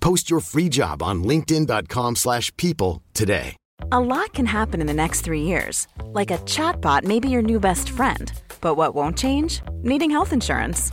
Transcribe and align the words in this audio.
Post 0.00 0.30
your 0.30 0.40
free 0.40 0.68
job 0.68 1.02
on 1.02 1.22
linkedin.com/people 1.24 2.14
slash 2.16 2.54
people 2.56 3.02
today. 3.14 3.56
A 3.92 4.00
lot 4.00 4.32
can 4.34 4.46
happen 4.46 4.80
in 4.80 4.86
the 4.86 4.94
next 4.94 5.22
three 5.22 5.42
years. 5.42 5.88
Like 6.04 6.30
a 6.30 6.38
chatbot 6.38 7.04
may 7.04 7.20
be 7.20 7.28
your 7.28 7.42
new 7.42 7.60
best 7.60 7.90
friend. 7.90 8.32
But 8.60 8.76
what 8.76 8.94
won't 8.94 9.16
change? 9.18 9.62
Needing 9.82 10.10
health 10.10 10.32
insurance. 10.32 10.92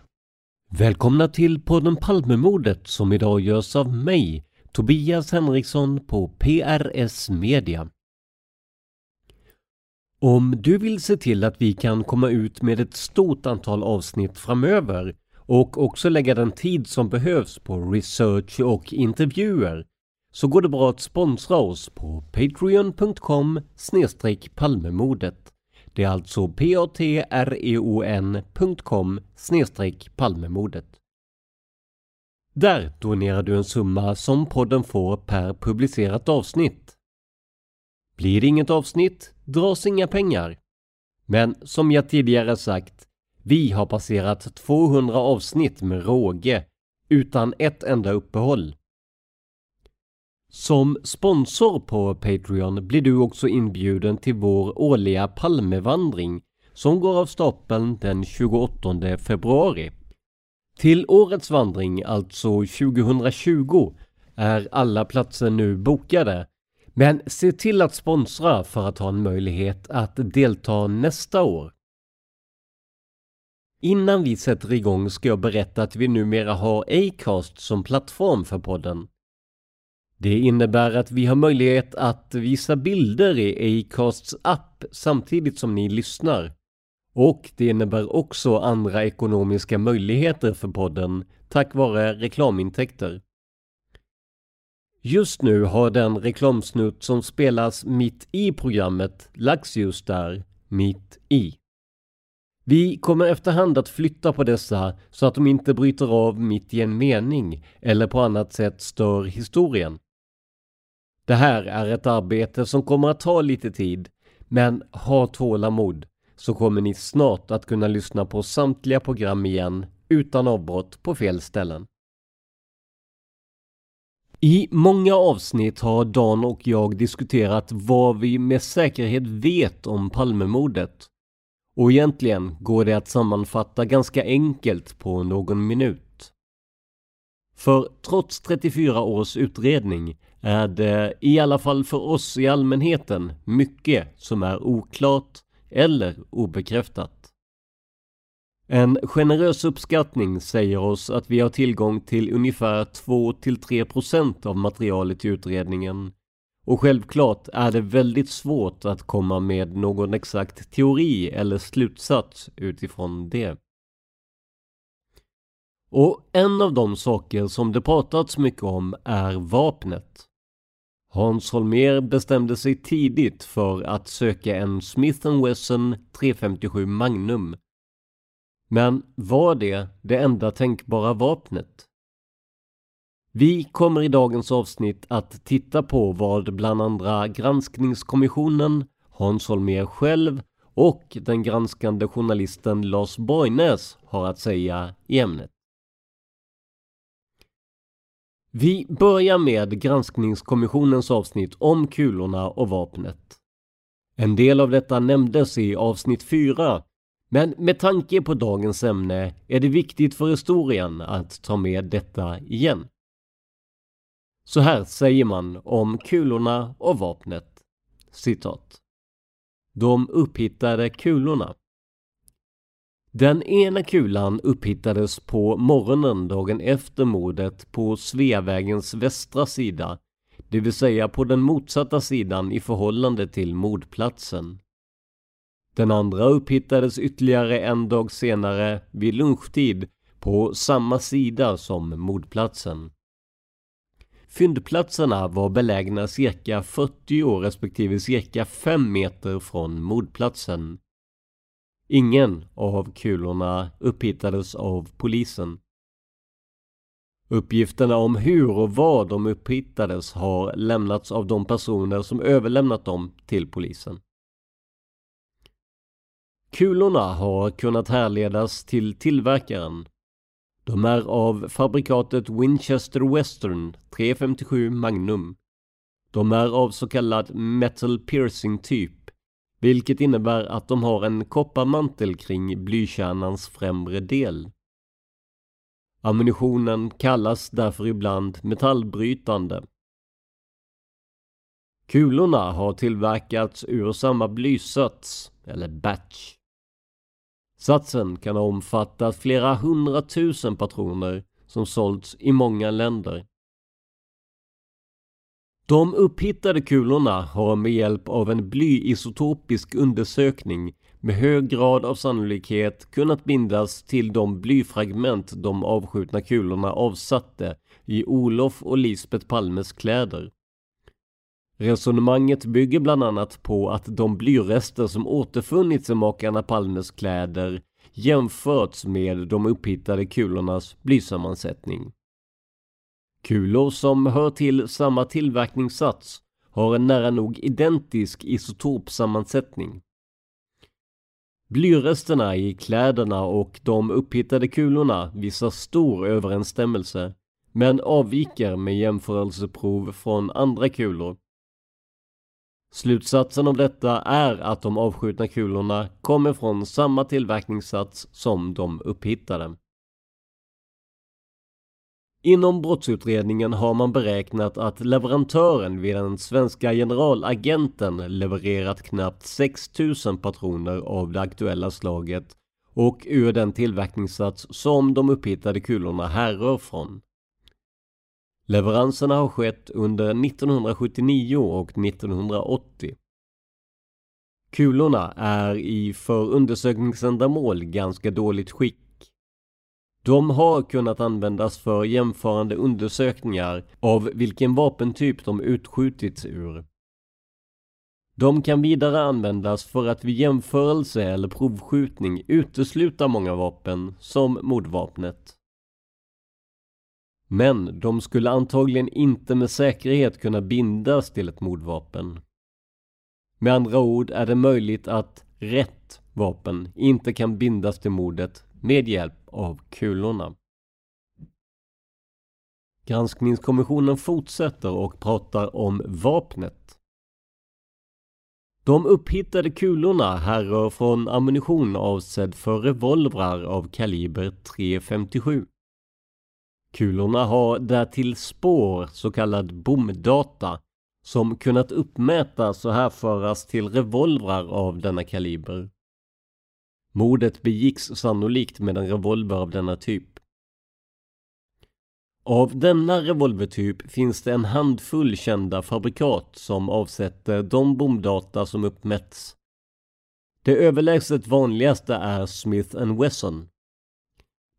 Välkomna 0.73 1.27
till 1.27 1.61
podden 1.61 1.95
Palmemordet 1.95 2.87
som 2.87 3.13
idag 3.13 3.39
görs 3.39 3.75
av 3.75 3.93
mig, 3.93 4.45
Tobias 4.71 5.31
Henriksson 5.31 6.05
på 6.05 6.27
PRS 6.27 7.29
Media. 7.29 7.89
Om 10.19 10.55
du 10.57 10.77
vill 10.77 11.01
se 11.01 11.17
till 11.17 11.43
att 11.43 11.61
vi 11.61 11.73
kan 11.73 12.03
komma 12.03 12.29
ut 12.29 12.61
med 12.61 12.79
ett 12.79 12.93
stort 12.93 13.45
antal 13.45 13.83
avsnitt 13.83 14.37
framöver 14.37 15.15
och 15.37 15.83
också 15.83 16.09
lägga 16.09 16.35
den 16.35 16.51
tid 16.51 16.87
som 16.87 17.09
behövs 17.09 17.59
på 17.59 17.91
research 17.91 18.59
och 18.59 18.93
intervjuer 18.93 19.85
så 20.33 20.47
går 20.47 20.61
det 20.61 20.69
bra 20.69 20.89
att 20.89 20.99
sponsra 20.99 21.57
oss 21.57 21.89
på 21.89 22.23
patreon.com 22.31 23.59
palmemordet. 24.55 25.50
Det 25.93 26.03
är 26.03 26.07
alltså 26.09 26.47
patreon.com 26.47 27.19
palmemordet. 30.15 30.85
Där 32.53 32.93
donerar 32.99 33.43
du 33.43 33.57
en 33.57 33.63
summa 33.63 34.15
som 34.15 34.45
podden 34.45 34.83
får 34.83 35.17
per 35.17 35.53
publicerat 35.53 36.29
avsnitt. 36.29 36.97
Blir 38.15 38.41
det 38.41 38.47
inget 38.47 38.69
avsnitt 38.69 39.33
dras 39.45 39.85
inga 39.85 40.07
pengar. 40.07 40.59
Men 41.25 41.55
som 41.61 41.91
jag 41.91 42.09
tidigare 42.09 42.57
sagt, 42.57 43.07
vi 43.43 43.71
har 43.71 43.85
passerat 43.85 44.55
200 44.55 45.17
avsnitt 45.17 45.81
med 45.81 46.05
råge 46.05 46.65
utan 47.09 47.53
ett 47.59 47.83
enda 47.83 48.11
uppehåll. 48.11 48.75
Som 50.53 50.97
sponsor 51.03 51.79
på 51.79 52.15
Patreon 52.15 52.87
blir 52.87 53.01
du 53.01 53.17
också 53.17 53.47
inbjuden 53.47 54.17
till 54.17 54.33
vår 54.33 54.81
årliga 54.81 55.27
Palmevandring 55.27 56.41
som 56.73 56.99
går 56.99 57.19
av 57.19 57.25
stapeln 57.25 57.97
den 57.97 58.25
28 58.25 59.17
februari. 59.17 59.91
Till 60.77 61.05
årets 61.07 61.51
vandring, 61.51 62.03
alltså 62.03 62.49
2020, 62.49 63.93
är 64.35 64.67
alla 64.71 65.05
platser 65.05 65.49
nu 65.49 65.77
bokade. 65.77 66.47
Men 66.87 67.21
se 67.27 67.51
till 67.51 67.81
att 67.81 67.95
sponsra 67.95 68.63
för 68.63 68.87
att 68.87 68.97
ha 68.97 69.09
en 69.09 69.23
möjlighet 69.23 69.89
att 69.89 70.33
delta 70.33 70.87
nästa 70.87 71.43
år. 71.43 71.73
Innan 73.81 74.23
vi 74.23 74.35
sätter 74.35 74.73
igång 74.73 75.09
ska 75.09 75.27
jag 75.27 75.39
berätta 75.39 75.83
att 75.83 75.95
vi 75.95 76.07
numera 76.07 76.53
har 76.53 76.85
Acast 76.87 77.59
som 77.59 77.83
plattform 77.83 78.45
för 78.45 78.59
podden. 78.59 79.07
Det 80.21 80.39
innebär 80.39 80.95
att 80.95 81.11
vi 81.11 81.25
har 81.25 81.35
möjlighet 81.35 81.95
att 81.95 82.35
visa 82.35 82.75
bilder 82.75 83.39
i 83.39 83.85
Acasts 83.85 84.35
app 84.41 84.83
samtidigt 84.91 85.59
som 85.59 85.75
ni 85.75 85.89
lyssnar. 85.89 86.53
Och 87.13 87.51
det 87.55 87.67
innebär 87.67 88.15
också 88.15 88.57
andra 88.57 89.05
ekonomiska 89.05 89.77
möjligheter 89.77 90.53
för 90.53 90.67
podden 90.67 91.25
tack 91.49 91.75
vare 91.75 92.13
reklamintäkter. 92.13 93.21
Just 95.01 95.41
nu 95.41 95.63
har 95.63 95.89
den 95.89 96.17
reklamsnutt 96.17 97.03
som 97.03 97.23
spelas 97.23 97.85
mitt 97.85 98.27
i 98.31 98.51
programmet 98.51 99.29
lagts 99.33 99.77
just 99.77 100.07
där, 100.07 100.43
mitt 100.67 101.19
i. 101.29 101.55
Vi 102.63 102.97
kommer 102.97 103.25
efterhand 103.25 103.77
att 103.77 103.89
flytta 103.89 104.33
på 104.33 104.43
dessa 104.43 104.93
så 105.09 105.25
att 105.25 105.35
de 105.35 105.47
inte 105.47 105.73
bryter 105.73 106.07
av 106.13 106.39
mitt 106.39 106.73
i 106.73 106.81
en 106.81 106.97
mening 106.97 107.65
eller 107.81 108.07
på 108.07 108.19
annat 108.19 108.53
sätt 108.53 108.81
stör 108.81 109.23
historien. 109.23 109.99
Det 111.31 111.35
här 111.35 111.63
är 111.63 111.87
ett 111.87 112.05
arbete 112.05 112.65
som 112.65 112.83
kommer 112.83 113.09
att 113.09 113.19
ta 113.19 113.41
lite 113.41 113.71
tid, 113.71 114.09
men 114.47 114.83
ha 114.91 115.27
tålamod 115.27 116.05
så 116.35 116.53
kommer 116.53 116.81
ni 116.81 116.93
snart 116.93 117.51
att 117.51 117.65
kunna 117.65 117.87
lyssna 117.87 118.25
på 118.25 118.43
samtliga 118.43 118.99
program 118.99 119.45
igen 119.45 119.85
utan 120.09 120.47
avbrott 120.47 121.03
på 121.03 121.15
fel 121.15 121.41
ställen. 121.41 121.85
I 124.39 124.67
många 124.71 125.15
avsnitt 125.15 125.79
har 125.79 126.05
Dan 126.05 126.45
och 126.45 126.67
jag 126.67 126.97
diskuterat 126.97 127.71
vad 127.71 128.19
vi 128.19 128.39
med 128.39 128.61
säkerhet 128.61 129.27
vet 129.27 129.87
om 129.87 130.09
Palmemordet. 130.09 131.05
Och 131.75 131.91
egentligen 131.91 132.55
går 132.59 132.85
det 132.85 132.93
att 132.93 133.07
sammanfatta 133.07 133.85
ganska 133.85 134.23
enkelt 134.23 134.99
på 134.99 135.23
någon 135.23 135.67
minut. 135.67 136.33
För 137.55 137.89
trots 138.01 138.41
34 138.41 139.01
års 139.01 139.37
utredning 139.37 140.17
är 140.41 140.67
det, 140.67 141.13
i 141.21 141.39
alla 141.39 141.59
fall 141.59 141.83
för 141.83 142.01
oss 142.01 142.37
i 142.37 142.47
allmänheten, 142.47 143.33
mycket 143.43 144.07
som 144.17 144.43
är 144.43 144.63
oklart 144.63 145.39
eller 145.69 146.15
obekräftat. 146.29 147.21
En 148.67 148.97
generös 149.03 149.65
uppskattning 149.65 150.41
säger 150.41 150.77
oss 150.77 151.09
att 151.09 151.29
vi 151.29 151.39
har 151.39 151.49
tillgång 151.49 152.01
till 152.01 152.33
ungefär 152.33 152.85
2-3% 152.85 154.45
av 154.45 154.57
materialet 154.57 155.25
i 155.25 155.27
utredningen. 155.27 156.13
Och 156.65 156.81
självklart 156.81 157.47
är 157.53 157.71
det 157.71 157.81
väldigt 157.81 158.29
svårt 158.29 158.85
att 158.85 159.03
komma 159.03 159.39
med 159.39 159.75
någon 159.75 160.13
exakt 160.13 160.71
teori 160.71 161.29
eller 161.29 161.57
slutsats 161.57 162.49
utifrån 162.55 163.29
det. 163.29 163.57
Och 165.91 166.29
en 166.31 166.61
av 166.61 166.73
de 166.73 166.95
saker 166.95 167.47
som 167.47 167.71
det 167.71 167.81
pratats 167.81 168.37
mycket 168.37 168.63
om 168.63 168.95
är 169.03 169.33
vapnet. 169.33 170.30
Hans 171.13 171.51
Holmér 171.51 172.01
bestämde 172.01 172.55
sig 172.55 172.75
tidigt 172.75 173.43
för 173.43 173.83
att 173.83 174.07
söka 174.07 174.55
en 174.55 174.81
Smith 174.81 175.43
Wesson 175.43 175.95
357 176.11 176.85
Magnum. 176.85 177.55
Men 178.69 179.03
var 179.15 179.55
det 179.55 179.87
det 180.01 180.17
enda 180.17 180.51
tänkbara 180.51 181.13
vapnet? 181.13 181.85
Vi 183.33 183.63
kommer 183.63 184.01
i 184.01 184.07
dagens 184.07 184.51
avsnitt 184.51 185.05
att 185.07 185.45
titta 185.45 185.83
på 185.83 186.11
vad 186.11 186.55
bland 186.55 186.81
andra 186.81 187.27
granskningskommissionen, 187.27 188.85
Hans 189.09 189.47
Holmér 189.47 189.85
själv 189.85 190.41
och 190.73 191.17
den 191.21 191.43
granskande 191.43 192.07
journalisten 192.07 192.81
Lars 192.81 193.17
Borgnäs 193.17 193.97
har 194.05 194.27
att 194.27 194.39
säga 194.39 194.95
i 195.07 195.19
ämnet. 195.19 195.51
Vi 198.53 198.85
börjar 198.89 199.37
med 199.37 199.81
granskningskommissionens 199.81 201.11
avsnitt 201.11 201.55
om 201.57 201.87
kulorna 201.87 202.49
och 202.49 202.69
vapnet. 202.69 203.37
En 204.15 204.35
del 204.35 204.59
av 204.59 204.69
detta 204.69 204.99
nämndes 204.99 205.57
i 205.57 205.75
avsnitt 205.75 206.23
4, 206.23 206.83
men 207.29 207.53
med 207.57 207.79
tanke 207.79 208.21
på 208.21 208.33
dagens 208.33 208.83
ämne 208.83 209.35
är 209.47 209.59
det 209.59 209.69
viktigt 209.69 210.15
för 210.15 210.29
historien 210.29 211.01
att 211.01 211.41
ta 211.41 211.57
med 211.57 211.85
detta 211.85 212.39
igen. 212.39 212.87
Så 214.43 214.59
här 214.59 214.83
säger 214.83 215.25
man 215.25 215.61
om 215.63 215.97
kulorna 215.97 216.75
och 216.77 216.99
vapnet. 216.99 217.63
Citat. 218.11 218.77
De 219.73 220.09
upphittade 220.09 220.89
kulorna. 220.89 221.55
Den 223.13 223.43
ena 223.43 223.83
kulan 223.83 224.39
upphittades 224.39 225.19
på 225.19 225.57
morgonen 225.57 226.27
dagen 226.27 226.61
efter 226.61 227.05
mordet 227.05 227.71
på 227.71 227.97
Sveavägens 227.97 228.93
västra 228.93 229.45
sida, 229.45 229.99
det 230.49 230.59
vill 230.59 230.73
säga 230.73 231.07
på 231.07 231.23
den 231.23 231.41
motsatta 231.41 232.01
sidan 232.01 232.51
i 232.51 232.59
förhållande 232.59 233.27
till 233.27 233.55
mordplatsen. 233.55 234.59
Den 235.75 235.91
andra 235.91 236.25
upphittades 236.25 236.99
ytterligare 236.99 237.59
en 237.59 237.89
dag 237.89 238.11
senare 238.11 238.81
vid 238.91 239.13
lunchtid 239.13 239.89
på 240.19 240.53
samma 240.53 240.99
sida 240.99 241.57
som 241.57 241.99
mordplatsen. 241.99 242.91
Fyndplatserna 244.27 245.27
var 245.27 245.49
belägna 245.49 246.07
cirka 246.07 246.63
40 246.63 247.39
respektive 247.41 247.99
cirka 247.99 248.45
5 248.45 248.91
meter 248.91 249.39
från 249.39 249.81
mordplatsen. 249.81 250.79
Ingen 251.93 252.45
av 252.53 252.91
kulorna 252.91 253.71
upphittades 253.79 254.55
av 254.55 254.89
polisen. 254.97 255.59
Uppgifterna 257.27 257.95
om 257.97 258.15
hur 258.15 258.49
och 258.49 258.75
var 258.75 259.05
de 259.05 259.25
upphittades 259.25 260.13
har 260.13 260.55
lämnats 260.55 261.11
av 261.11 261.27
de 261.27 261.45
personer 261.45 262.01
som 262.01 262.21
överlämnat 262.21 262.85
dem 262.85 263.11
till 263.25 263.47
polisen. 263.47 263.99
Kulorna 266.51 267.13
har 267.13 267.49
kunnat 267.51 267.87
härledas 267.87 268.65
till 268.65 268.95
tillverkaren. 268.95 269.87
De 270.63 270.85
är 270.85 271.01
av 271.01 271.47
fabrikatet 271.49 272.29
Winchester 272.29 273.15
Western 273.15 273.75
357 273.97 274.69
Magnum. 274.69 275.35
De 276.11 276.31
är 276.31 276.47
av 276.47 276.69
så 276.69 276.87
kallad 276.87 277.35
metal 277.35 277.99
piercing 277.99 278.57
typ 278.57 279.00
vilket 279.61 280.01
innebär 280.01 280.43
att 280.45 280.67
de 280.67 280.83
har 280.83 281.05
en 281.05 281.25
kopparmantel 281.25 282.15
kring 282.15 282.65
blykärnans 282.65 283.47
främre 283.47 283.99
del. 283.99 284.51
Ammunitionen 286.01 286.89
kallas 286.89 287.49
därför 287.49 287.87
ibland 287.87 288.39
metallbrytande. 288.43 289.63
Kulorna 291.85 292.51
har 292.51 292.73
tillverkats 292.73 293.65
ur 293.67 293.91
samma 293.91 294.27
blysats, 294.27 295.31
eller 295.43 295.67
batch. 295.67 296.35
Satsen 297.57 298.17
kan 298.17 298.35
ha 298.35 298.43
omfattat 298.43 299.15
flera 299.15 299.55
hundratusen 299.55 300.55
patroner 300.55 301.23
som 301.45 301.65
sålts 301.65 302.15
i 302.19 302.31
många 302.31 302.71
länder. 302.71 303.25
De 305.71 305.93
upphittade 305.93 306.61
kulorna 306.61 307.21
har 307.21 307.55
med 307.55 307.71
hjälp 307.71 308.09
av 308.09 308.31
en 308.31 308.49
blyisotopisk 308.49 309.75
undersökning 309.75 310.73
med 310.99 311.15
hög 311.15 311.49
grad 311.49 311.85
av 311.85 311.95
sannolikhet 311.95 312.91
kunnat 312.91 313.23
bindas 313.23 313.83
till 313.83 314.13
de 314.13 314.41
blyfragment 314.41 315.33
de 315.43 315.63
avskjutna 315.63 316.21
kulorna 316.21 316.71
avsatte 316.71 317.55
i 317.85 318.05
Olof 318.05 318.63
och 318.63 318.77
Lisbet 318.77 319.27
Palmes 319.27 319.71
kläder. 319.71 320.31
Resonemanget 321.57 322.45
bygger 322.45 322.79
bland 322.79 323.03
annat 323.03 323.43
på 323.43 323.69
att 323.69 323.85
de 323.97 324.17
blyrester 324.17 324.87
som 324.87 325.07
återfunnits 325.07 325.89
i 325.89 325.95
makarna 325.95 326.43
Palmes 326.43 326.91
kläder 326.91 327.61
jämförts 327.93 328.85
med 328.85 329.27
de 329.27 329.45
upphittade 329.45 330.05
kulornas 330.05 330.75
blysammansättning. 330.81 331.91
Kulor 333.23 333.69
som 333.69 334.05
hör 334.05 334.29
till 334.29 334.67
samma 334.67 335.05
tillverkningssats 335.05 336.21
har 336.49 336.75
en 336.75 336.87
nära 336.87 337.11
nog 337.11 337.39
identisk 337.39 338.23
isotopsammansättning. 338.23 339.81
Blyresterna 341.49 342.35
i 342.35 342.53
kläderna 342.53 343.23
och 343.23 343.59
de 343.63 343.91
upphittade 343.91 344.47
kulorna 344.47 345.11
visar 345.15 345.49
stor 345.49 346.07
överensstämmelse 346.07 347.13
men 347.51 347.81
avviker 347.81 348.55
med 348.55 348.77
jämförelseprov 348.77 349.91
från 349.91 350.31
andra 350.31 350.69
kulor. 350.69 351.17
Slutsatsen 352.73 353.47
av 353.47 353.57
detta 353.57 354.01
är 354.01 354.37
att 354.37 354.61
de 354.61 354.77
avskjutna 354.77 355.27
kulorna 355.27 355.89
kommer 356.01 356.33
från 356.33 356.65
samma 356.65 357.05
tillverkningssats 357.05 358.07
som 358.11 358.53
de 358.53 358.81
upphittade. 358.85 359.55
Inom 362.23 362.61
brottsutredningen 362.61 363.53
har 363.53 363.73
man 363.73 363.91
beräknat 363.91 364.57
att 364.57 364.79
leverantören 364.79 365.81
vid 365.81 365.95
den 365.95 366.17
svenska 366.17 366.73
generalagenten 366.73 367.97
levererat 368.19 368.81
knappt 368.81 369.25
6000 369.25 370.17
patroner 370.17 370.77
av 370.77 371.11
det 371.11 371.21
aktuella 371.21 371.71
slaget 371.71 372.35
och 372.73 373.03
ur 373.05 373.33
den 373.33 373.53
tillverkningssats 373.53 374.47
som 374.49 374.93
de 374.93 375.09
upphittade 375.09 375.59
kulorna 375.59 376.07
härrör 376.07 376.57
från. 376.57 377.01
Leveranserna 378.45 379.15
har 379.15 379.27
skett 379.27 379.69
under 379.69 380.25
1979 380.25 381.37
och 381.37 381.77
1980. 381.77 382.95
Kulorna 384.51 385.13
är 385.17 385.55
i 385.55 385.93
för 385.93 386.29
undersökningsändamål 386.29 387.63
ganska 387.63 388.11
dåligt 388.11 388.51
skick 388.51 388.77
de 390.03 390.29
har 390.29 390.61
kunnat 390.61 390.99
användas 390.99 391.57
för 391.57 391.83
jämförande 391.83 392.55
undersökningar 392.55 393.65
av 393.79 394.09
vilken 394.13 394.55
vapentyp 394.55 395.25
de 395.25 395.41
utskjutits 395.41 396.25
ur. 396.25 396.65
De 398.15 398.41
kan 398.41 398.61
vidare 398.61 399.01
användas 399.01 399.63
för 399.63 399.87
att 399.87 400.03
vid 400.03 400.15
jämförelse 400.15 401.03
eller 401.03 401.27
provskjutning 401.27 402.21
utesluta 402.27 403.07
många 403.07 403.35
vapen, 403.35 403.95
som 403.99 404.39
mordvapnet. 404.41 405.37
Men 407.27 407.79
de 407.79 408.01
skulle 408.01 408.29
antagligen 408.29 408.87
inte 408.89 409.35
med 409.35 409.49
säkerhet 409.49 410.21
kunna 410.21 410.41
bindas 410.41 411.11
till 411.11 411.29
ett 411.29 411.41
mordvapen. 411.41 412.19
Med 413.39 413.53
andra 413.53 413.79
ord 413.79 414.09
är 414.09 414.25
det 414.25 414.35
möjligt 414.35 414.87
att 414.87 415.25
rätt 415.39 416.01
vapen 416.13 416.71
inte 416.75 417.13
kan 417.13 417.37
bindas 417.37 417.79
till 417.79 417.91
mordet 417.91 418.43
med 418.61 418.87
hjälp 418.87 419.20
av 419.31 419.59
kulorna. 419.69 420.35
Granskningskommissionen 422.85 423.97
fortsätter 423.97 424.71
och 424.71 424.99
pratar 424.99 425.55
om 425.55 425.81
vapnet. 425.85 426.77
De 428.63 428.85
upphittade 428.85 429.49
kulorna 429.49 430.17
härrör 430.17 430.69
från 430.69 431.07
ammunition 431.07 431.75
avsedd 431.75 432.35
för 432.35 432.59
revolvrar 432.59 433.43
av 433.43 433.69
kaliber 433.69 434.31
.357. 434.31 435.45
Kulorna 436.73 437.25
har 437.25 437.59
därtill 437.59 438.15
spår, 438.15 438.87
så 438.87 439.11
kallad 439.11 439.53
bomdata, 439.53 440.59
som 441.05 441.35
kunnat 441.35 441.71
uppmätas 441.71 442.65
och 442.65 442.73
härföras 442.73 443.45
till 443.45 443.69
revolvrar 443.69 444.47
av 444.47 444.79
denna 444.79 445.03
kaliber. 445.03 445.69
Mordet 446.91 447.41
begicks 447.41 447.83
sannolikt 447.83 448.59
med 448.59 448.77
en 448.77 448.87
revolver 448.87 449.35
av 449.35 449.49
denna 449.49 449.75
typ. 449.75 450.19
Av 452.23 452.59
denna 452.59 453.01
revolvertyp 453.01 453.91
finns 453.91 454.21
det 454.21 454.33
en 454.33 454.45
handfull 454.45 455.17
kända 455.17 455.61
fabrikat 455.61 456.29
som 456.35 456.69
avsätter 456.69 457.43
de 457.43 457.77
bomdata 457.77 458.45
som 458.45 458.63
uppmätts. 458.63 459.35
Det 460.43 460.65
överlägset 460.65 461.27
vanligaste 461.27 461.95
är 461.95 462.25
Smith 462.25 462.77
Wesson. 462.99 463.49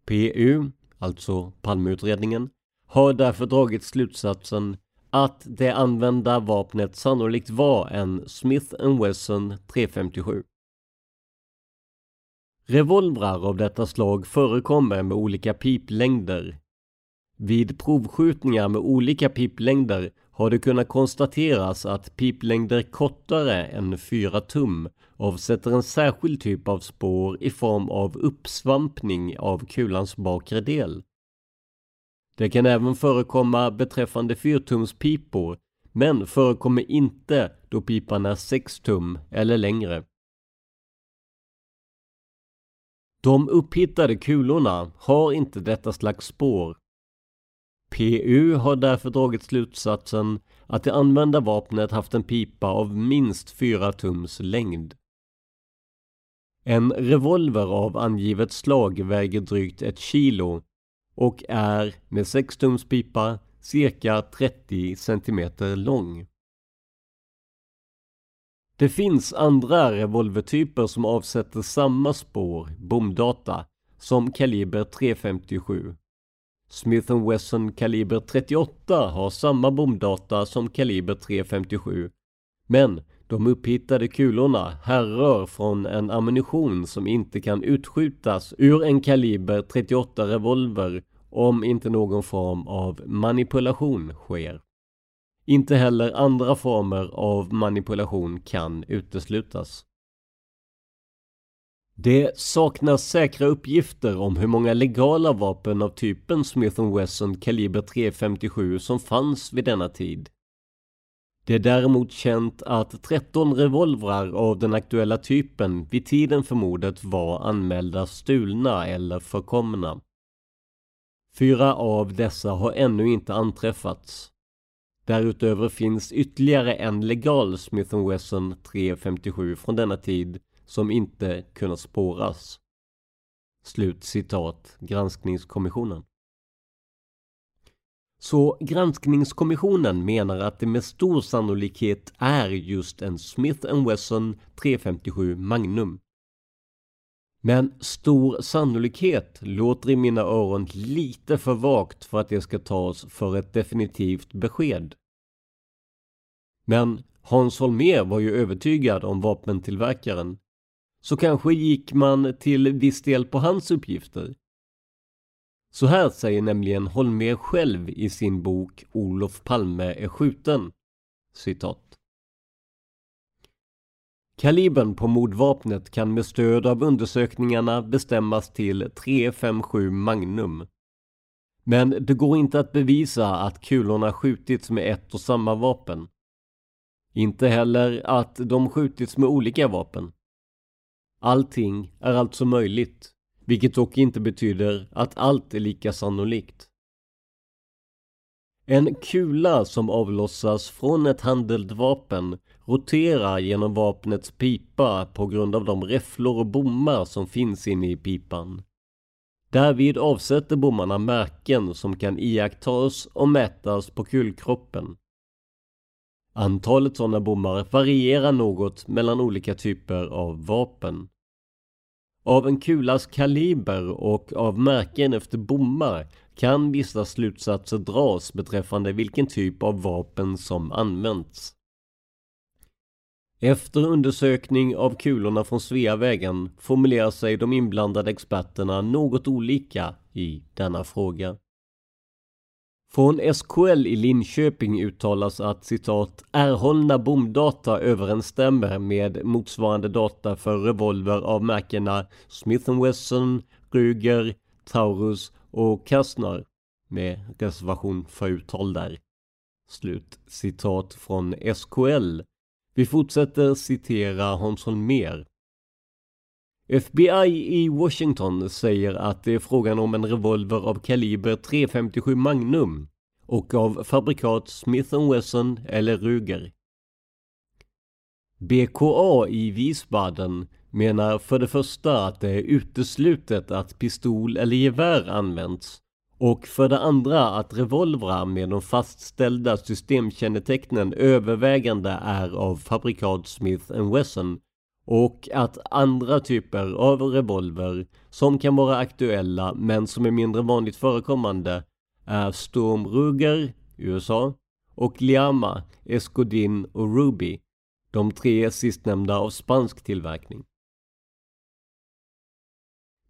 PU, 0.06 0.70
alltså 0.98 1.50
Palmeutredningen, 1.50 2.50
har 2.86 3.12
därför 3.12 3.46
dragit 3.46 3.84
slutsatsen 3.84 4.76
att 5.10 5.42
det 5.44 5.70
använda 5.70 6.40
vapnet 6.40 6.96
sannolikt 6.96 7.50
var 7.50 7.88
en 7.88 8.28
Smith 8.28 8.74
Wesson 9.00 9.54
357. 9.66 10.42
Revolvrar 12.66 13.48
av 13.48 13.56
detta 13.56 13.86
slag 13.86 14.26
förekommer 14.26 15.02
med 15.02 15.16
olika 15.16 15.54
piplängder. 15.54 16.58
Vid 17.36 17.78
provskjutningar 17.78 18.68
med 18.68 18.80
olika 18.80 19.28
piplängder 19.28 20.10
har 20.30 20.50
det 20.50 20.58
kunnat 20.58 20.88
konstateras 20.88 21.86
att 21.86 22.16
piplängder 22.16 22.82
kortare 22.82 23.64
än 23.64 23.98
4 23.98 24.40
tum 24.40 24.88
avsätter 25.16 25.70
en 25.70 25.82
särskild 25.82 26.40
typ 26.40 26.68
av 26.68 26.78
spår 26.78 27.42
i 27.42 27.50
form 27.50 27.90
av 27.90 28.16
uppsvampning 28.16 29.38
av 29.38 29.66
kulans 29.66 30.16
bakre 30.16 30.60
del. 30.60 31.02
Det 32.36 32.50
kan 32.50 32.66
även 32.66 32.94
förekomma 32.94 33.70
beträffande 33.70 34.34
4-tumspipor 34.34 35.56
men 35.92 36.26
förekommer 36.26 36.90
inte 36.90 37.52
då 37.68 37.80
pipan 37.80 38.26
är 38.26 38.34
6 38.34 38.80
tum 38.80 39.18
eller 39.30 39.58
längre. 39.58 40.04
De 43.22 43.48
upphittade 43.48 44.16
kulorna 44.16 44.90
har 44.96 45.32
inte 45.32 45.60
detta 45.60 45.92
slags 45.92 46.26
spår. 46.26 46.76
PU 47.90 48.54
har 48.54 48.76
därför 48.76 49.10
dragit 49.10 49.42
slutsatsen 49.42 50.40
att 50.66 50.84
det 50.84 50.94
använda 50.94 51.40
vapnet 51.40 51.90
haft 51.90 52.14
en 52.14 52.22
pipa 52.22 52.66
av 52.66 52.96
minst 52.96 53.50
4 53.50 53.92
tums 53.92 54.40
längd. 54.40 54.94
En 56.64 56.92
revolver 56.92 57.66
av 57.66 57.96
angivet 57.96 58.52
slag 58.52 59.00
väger 59.00 59.40
drygt 59.40 59.82
ett 59.82 59.98
kilo 59.98 60.62
och 61.14 61.44
är 61.48 61.94
med 62.08 62.26
6 62.26 62.56
tums 62.56 62.84
pipa 62.84 63.38
cirka 63.60 64.22
30 64.22 64.96
cm 64.96 65.50
lång. 65.60 66.26
Det 68.82 68.88
finns 68.88 69.32
andra 69.32 69.92
revolvertyper 69.92 70.86
som 70.86 71.04
avsätter 71.04 71.62
samma 71.62 72.12
spår, 72.12 72.68
bomdata, 72.78 73.64
som 73.98 74.32
kaliber 74.32 74.84
.357. 74.84 75.94
Smith 76.70 77.28
Wesson 77.28 77.72
kaliber 77.72 78.20
38 78.20 78.96
har 79.06 79.30
samma 79.30 79.70
bomdata 79.70 80.46
som 80.46 80.68
kaliber 80.68 81.14
.357, 81.14 82.10
men 82.66 83.00
de 83.26 83.46
upphittade 83.46 84.08
kulorna 84.08 84.70
härrör 84.84 85.46
från 85.46 85.86
en 85.86 86.10
ammunition 86.10 86.86
som 86.86 87.06
inte 87.06 87.40
kan 87.40 87.62
utskjutas 87.62 88.54
ur 88.58 88.84
en 88.84 89.00
kaliber 89.00 89.62
38 89.62 90.26
revolver 90.26 91.02
om 91.30 91.64
inte 91.64 91.90
någon 91.90 92.22
form 92.22 92.68
av 92.68 93.00
manipulation 93.06 94.12
sker. 94.14 94.60
Inte 95.52 95.76
heller 95.76 96.12
andra 96.12 96.56
former 96.56 97.10
av 97.12 97.52
manipulation 97.52 98.40
kan 98.40 98.84
uteslutas. 98.88 99.84
Det 101.94 102.38
saknas 102.38 103.04
säkra 103.04 103.46
uppgifter 103.46 104.16
om 104.18 104.36
hur 104.36 104.46
många 104.46 104.74
legala 104.74 105.32
vapen 105.32 105.82
av 105.82 105.88
typen 105.88 106.44
Smith 106.44 106.94
Wesson 106.96 107.36
kaliber 107.36 107.82
.357 107.82 108.78
som 108.78 109.00
fanns 109.00 109.52
vid 109.52 109.64
denna 109.64 109.88
tid. 109.88 110.30
Det 111.44 111.54
är 111.54 111.58
däremot 111.58 112.12
känt 112.12 112.62
att 112.62 113.02
13 113.02 113.54
revolvrar 113.54 114.32
av 114.32 114.58
den 114.58 114.74
aktuella 114.74 115.18
typen 115.18 115.84
vid 115.84 116.06
tiden 116.06 116.42
för 116.42 116.54
mordet 116.54 117.04
var 117.04 117.48
anmälda 117.48 118.06
stulna 118.06 118.86
eller 118.86 119.20
förkomna. 119.20 120.00
Fyra 121.38 121.74
av 121.74 122.14
dessa 122.14 122.50
har 122.50 122.72
ännu 122.72 123.12
inte 123.12 123.34
anträffats. 123.34 124.31
Därutöver 125.04 125.68
finns 125.68 126.12
ytterligare 126.12 126.74
en 126.74 127.06
legal 127.06 127.58
Smith 127.58 128.08
Wesson 128.08 128.54
357 128.62 129.56
från 129.56 129.76
denna 129.76 129.96
tid 129.96 130.38
som 130.66 130.90
inte 130.90 131.44
kunnat 131.52 131.80
spåras. 131.80 132.60
Slut 133.64 134.04
citat 134.04 134.76
Granskningskommissionen. 134.80 136.04
Så 138.18 138.56
Granskningskommissionen 138.60 140.04
menar 140.04 140.38
att 140.38 140.58
det 140.58 140.66
med 140.66 140.84
stor 140.84 141.20
sannolikhet 141.20 142.12
är 142.18 142.48
just 142.48 143.02
en 143.02 143.18
Smith 143.18 143.86
Wesson 143.86 144.40
357 144.62 145.36
Magnum. 145.36 146.00
Men 147.44 147.74
stor 147.80 148.40
sannolikhet 148.40 149.38
låter 149.42 149.90
i 149.90 149.96
mina 149.96 150.20
öron 150.20 150.64
lite 150.74 151.38
för 151.38 151.54
vagt 151.54 152.04
för 152.04 152.20
att 152.20 152.28
det 152.28 152.40
ska 152.40 152.58
tas 152.58 153.04
för 153.08 153.36
ett 153.36 153.52
definitivt 153.52 154.32
besked. 154.32 154.94
Men 156.64 157.02
Hans 157.22 157.58
Holmér 157.58 158.04
var 158.04 158.18
ju 158.20 158.36
övertygad 158.36 159.04
om 159.04 159.20
vapentillverkaren. 159.20 160.38
Så 161.00 161.16
kanske 161.16 161.54
gick 161.54 161.92
man 161.92 162.36
till 162.40 162.72
viss 162.72 163.02
del 163.02 163.24
på 163.24 163.38
hans 163.38 163.70
uppgifter. 163.70 164.34
Så 165.72 165.86
här 165.86 166.10
säger 166.10 166.42
nämligen 166.42 166.86
Holmér 166.86 167.36
själv 167.36 167.90
i 167.90 168.10
sin 168.10 168.42
bok 168.42 168.84
Olof 168.92 169.44
Palme 169.44 169.84
är 169.84 170.08
skjuten. 170.08 170.72
Citat. 171.34 171.91
Kalibern 174.42 174.94
på 174.94 175.06
mordvapnet 175.06 175.90
kan 175.90 176.14
med 176.14 176.26
stöd 176.26 176.66
av 176.66 176.82
undersökningarna 176.82 177.82
bestämmas 177.82 178.52
till 178.52 178.90
357 179.04 179.90
Magnum. 179.90 180.66
Men 181.64 181.90
det 182.00 182.14
går 182.14 182.36
inte 182.38 182.60
att 182.60 182.72
bevisa 182.72 183.36
att 183.36 183.60
kulorna 183.60 184.12
skjutits 184.12 184.70
med 184.70 184.92
ett 184.92 185.14
och 185.14 185.20
samma 185.20 185.54
vapen. 185.54 186.08
Inte 187.12 187.48
heller 187.48 188.02
att 188.04 188.36
de 188.36 188.68
skjutits 188.68 189.16
med 189.16 189.28
olika 189.28 189.68
vapen. 189.68 190.12
Allting 191.20 191.92
är 192.00 192.14
alltså 192.14 192.44
möjligt, 192.44 193.10
vilket 193.44 193.74
dock 193.74 193.98
inte 193.98 194.20
betyder 194.20 194.88
att 194.92 195.18
allt 195.18 195.54
är 195.54 195.60
lika 195.60 195.92
sannolikt. 195.92 196.68
En 198.66 198.94
kula 198.94 199.64
som 199.64 199.90
avlossas 199.90 200.68
från 200.70 201.06
ett 201.06 201.20
handeldvapen 201.20 202.38
roterar 202.64 203.38
genom 203.38 203.74
vapnets 203.74 204.30
pipa 204.30 205.06
på 205.06 205.26
grund 205.26 205.56
av 205.56 205.64
de 205.64 205.84
räfflor 205.84 206.38
och 206.38 206.46
bommar 206.46 207.04
som 207.04 207.26
finns 207.26 207.68
inne 207.68 207.90
i 207.90 207.96
pipan. 207.96 208.62
Därvid 209.50 209.98
avsätter 209.98 210.56
bommarna 210.56 210.98
märken 210.98 211.74
som 211.74 211.96
kan 211.96 212.18
iakttas 212.18 213.06
och 213.06 213.28
mätas 213.28 213.90
på 213.90 214.04
kulkroppen. 214.04 214.96
Antalet 216.34 216.96
sådana 216.96 217.20
bommar 217.20 217.66
varierar 217.70 218.32
något 218.32 218.88
mellan 218.88 219.20
olika 219.20 219.54
typer 219.54 220.06
av 220.06 220.46
vapen. 220.46 221.08
Av 222.24 222.46
en 222.46 222.60
kulas 222.60 223.06
kaliber 223.06 223.90
och 223.90 224.32
av 224.32 224.58
märken 224.58 225.12
efter 225.12 225.38
bommar 225.38 226.06
kan 226.34 226.72
vissa 226.72 227.04
slutsatser 227.04 227.78
dras 227.78 228.32
beträffande 228.32 228.92
vilken 228.92 229.26
typ 229.26 229.62
av 229.62 229.82
vapen 229.82 230.38
som 230.38 230.72
använts. 230.72 231.54
Efter 233.44 233.86
undersökning 233.86 234.76
av 234.76 234.94
kulorna 234.94 235.44
från 235.44 235.60
Sveavägen 235.60 236.50
formulerar 236.58 237.10
sig 237.10 237.36
de 237.36 237.52
inblandade 237.52 238.10
experterna 238.10 238.80
något 238.80 239.28
olika 239.28 239.94
i 240.12 240.42
denna 240.54 240.84
fråga. 240.84 241.36
Från 242.92 243.34
SKL 243.34 243.86
i 243.86 243.96
Linköping 243.96 244.82
uttalas 244.82 245.40
att 245.40 245.64
citat 245.64 246.24
erhållna 246.32 246.98
bomdata 246.98 247.80
överensstämmer 247.80 248.78
med 248.78 249.24
motsvarande 249.24 249.88
data 249.88 250.36
för 250.36 250.58
revolver 250.58 251.20
av 251.20 251.44
märkena 251.44 252.06
Smith 252.28 252.82
Wesson, 252.82 253.42
Ruger, 253.70 254.34
Taurus 254.64 255.32
och 255.50 255.86
Kastner 255.86 256.44
med 256.88 257.34
reservation 257.38 258.04
för 258.08 258.28
uttal 258.28 258.72
där. 258.72 258.98
Slut 259.68 260.20
citat 260.26 260.94
från 260.94 261.34
SKL. 261.54 262.20
Vi 262.74 262.86
fortsätter 262.86 263.54
citera 263.54 264.24
Hans 264.24 264.66
mer. 264.66 265.26
FBI 266.68 267.62
i 267.62 267.68
Washington 267.68 268.50
säger 268.50 268.94
att 268.94 269.24
det 269.24 269.32
är 269.32 269.38
frågan 269.38 269.78
om 269.78 269.94
en 269.94 270.06
revolver 270.06 270.56
av 270.56 270.74
kaliber 270.74 271.36
.357 271.36 272.14
Magnum 272.14 272.88
och 273.26 273.54
av 273.54 273.84
fabrikat 273.84 274.48
Smith 274.48 275.10
Wesson 275.10 275.60
eller 275.66 275.96
Ruger. 275.96 276.52
BKA 278.38 279.28
i 279.28 279.50
Wiesbaden 279.50 280.48
menar 280.70 281.18
för 281.18 281.38
det 281.38 281.48
första 281.48 282.06
att 282.06 282.20
det 282.20 282.30
är 282.30 282.42
uteslutet 282.42 283.50
att 283.50 283.78
pistol 283.78 284.36
eller 284.36 284.56
gevär 284.56 285.08
använts 285.08 285.81
och 286.22 286.46
för 286.46 286.68
det 286.68 286.78
andra 286.78 287.28
att 287.28 287.58
revolvrar 287.58 288.24
med 288.24 288.48
de 288.48 288.62
fastställda 288.62 289.56
systemkännetecknen 289.56 290.92
övervägande 290.92 291.90
är 292.02 292.30
av 292.36 292.56
fabrikat 292.56 293.26
Smith 293.26 293.72
Wesson 293.92 294.38
och 294.86 295.28
att 295.34 295.58
andra 295.70 296.20
typer 296.20 296.72
av 296.72 297.02
revolver 297.02 297.86
som 298.10 298.38
kan 298.38 298.56
vara 298.56 298.76
aktuella 298.76 299.54
men 299.54 299.86
som 299.86 300.06
är 300.06 300.10
mindre 300.10 300.42
vanligt 300.42 300.76
förekommande 300.76 301.64
är 302.04 302.32
Storm 302.32 302.86
Ruger, 302.86 303.52
USA 303.76 304.34
och 304.74 305.02
Liama, 305.02 305.62
Escudin 305.84 306.64
och 306.64 306.96
Ruby, 306.96 307.40
de 307.90 308.12
tre 308.12 308.50
sistnämnda 308.50 309.18
av 309.18 309.30
spansk 309.30 309.84
tillverkning. 309.84 310.44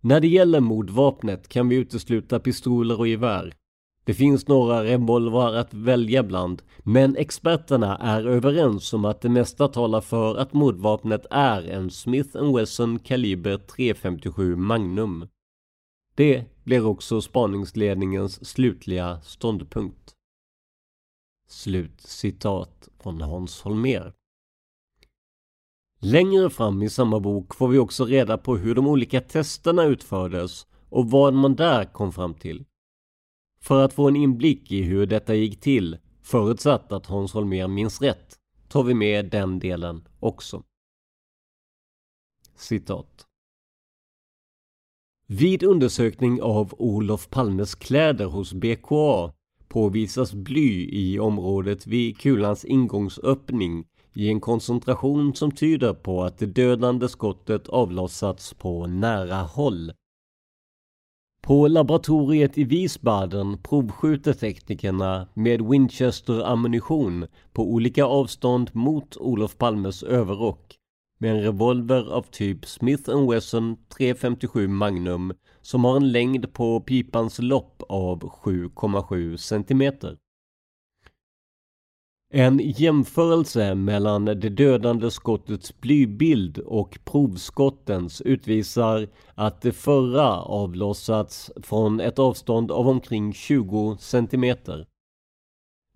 När 0.05 0.21
det 0.21 0.29
gäller 0.29 0.61
mordvapnet 0.61 1.49
kan 1.49 1.69
vi 1.69 1.77
utesluta 1.77 2.41
pistoler 2.41 2.99
och 2.99 3.09
gevär. 3.09 3.55
Det 4.05 4.15
finns 4.15 4.49
några 4.49 4.85
revolvrar 4.85 5.55
att 5.55 5.75
välja 5.75 6.23
bland, 6.23 6.63
men 6.79 7.17
experterna 7.17 7.97
är 7.97 8.27
överens 8.27 8.93
om 8.93 9.05
att 9.05 9.21
det 9.21 9.29
mesta 9.29 9.69
talar 9.69 10.01
för 10.01 10.37
att 10.37 10.53
mordvapnet 10.53 11.27
är 11.31 11.63
en 11.63 11.91
Smith 11.91 12.55
Wesson 12.57 12.99
kaliber 12.99 13.59
.357 13.59 14.57
Magnum. 14.57 15.29
Det 16.15 16.45
blir 16.65 16.87
också 16.87 17.21
spaningsledningens 17.21 18.49
slutliga 18.49 19.21
ståndpunkt. 19.21 20.15
Slut 21.49 22.01
citat 22.01 22.89
från 23.03 23.21
Hans 23.21 23.63
Holmér. 23.63 24.13
Längre 26.05 26.51
fram 26.51 26.83
i 26.83 26.91
samma 26.91 27.21
bok 27.21 27.55
får 27.55 27.69
vi 27.69 27.79
också 27.79 28.05
reda 28.05 28.39
på 28.39 28.57
hur 28.57 28.75
de 28.75 28.87
olika 28.87 29.21
testerna 29.21 29.85
utfördes 29.85 30.67
och 30.89 31.11
vad 31.11 31.35
man 31.35 31.57
där 31.57 31.85
kom 31.85 32.13
fram 32.13 32.35
till. 32.35 32.65
För 33.61 33.85
att 33.85 33.93
få 33.93 34.09
en 34.09 34.17
inblick 34.17 34.73
i 34.73 34.83
hur 34.83 35.07
detta 35.07 35.35
gick 35.35 35.61
till, 35.61 35.99
förutsatt 36.23 36.93
att 36.93 37.07
Hans 37.07 37.33
Holmér 37.33 37.69
minns 37.69 38.03
rätt, 38.03 38.39
tar 38.69 38.83
vi 38.83 38.95
med 38.95 39.31
den 39.31 39.59
delen 39.59 40.09
också. 40.21 40.63
Citat. 42.57 43.27
Vid 45.27 45.63
undersökning 45.63 46.43
av 46.43 46.75
Olof 46.79 47.31
Palmes 47.31 47.75
kläder 47.75 48.27
hos 48.27 48.53
BKA 48.53 49.33
påvisas 49.69 50.35
bly 50.35 50.89
i 50.93 51.19
området 51.19 51.87
vid 51.87 52.19
kulans 52.19 52.65
ingångsöppning 52.65 53.85
i 54.15 54.29
en 54.29 54.41
koncentration 54.41 55.35
som 55.35 55.51
tyder 55.51 55.95
på 55.95 56.23
att 56.25 56.39
det 56.39 56.47
dödande 56.47 57.09
skottet 57.09 57.69
avlossats 57.69 58.55
på 58.55 58.87
nära 58.87 59.43
håll. 59.43 59.93
På 61.43 61.69
laboratoriet 61.69 62.59
i 62.59 62.65
Wiesbaden 62.65 63.59
provskjuter 63.63 64.33
teknikerna 64.33 65.29
med 65.35 65.61
Winchester-ammunition 65.61 67.27
på 67.53 67.63
olika 67.73 68.05
avstånd 68.05 68.71
mot 68.73 69.17
Olof 69.17 69.59
Palmes 69.59 70.03
överrock 70.03 70.79
med 71.19 71.31
en 71.31 71.43
revolver 71.43 72.13
av 72.13 72.23
typ 72.23 72.67
Smith 72.67 73.29
Wesson 73.31 73.77
357 73.97 74.69
Magnum 74.69 75.33
som 75.63 75.85
har 75.85 75.97
en 75.97 76.13
längd 76.13 76.53
på 76.53 76.81
pipans 76.81 77.39
lopp 77.39 77.83
av 77.89 78.19
7,7 78.21 79.37
cm. 79.37 80.17
En 82.35 82.59
jämförelse 82.59 83.75
mellan 83.75 84.25
det 84.25 84.35
dödande 84.35 85.11
skottets 85.11 85.81
blybild 85.81 86.59
och 86.59 86.99
provskottens 87.05 88.21
utvisar 88.21 89.09
att 89.35 89.61
det 89.61 89.73
förra 89.73 90.41
avlossats 90.41 91.51
från 91.63 92.01
ett 92.01 92.19
avstånd 92.19 92.71
av 92.71 92.89
omkring 92.89 93.33
20 93.33 93.97
cm. 94.01 94.57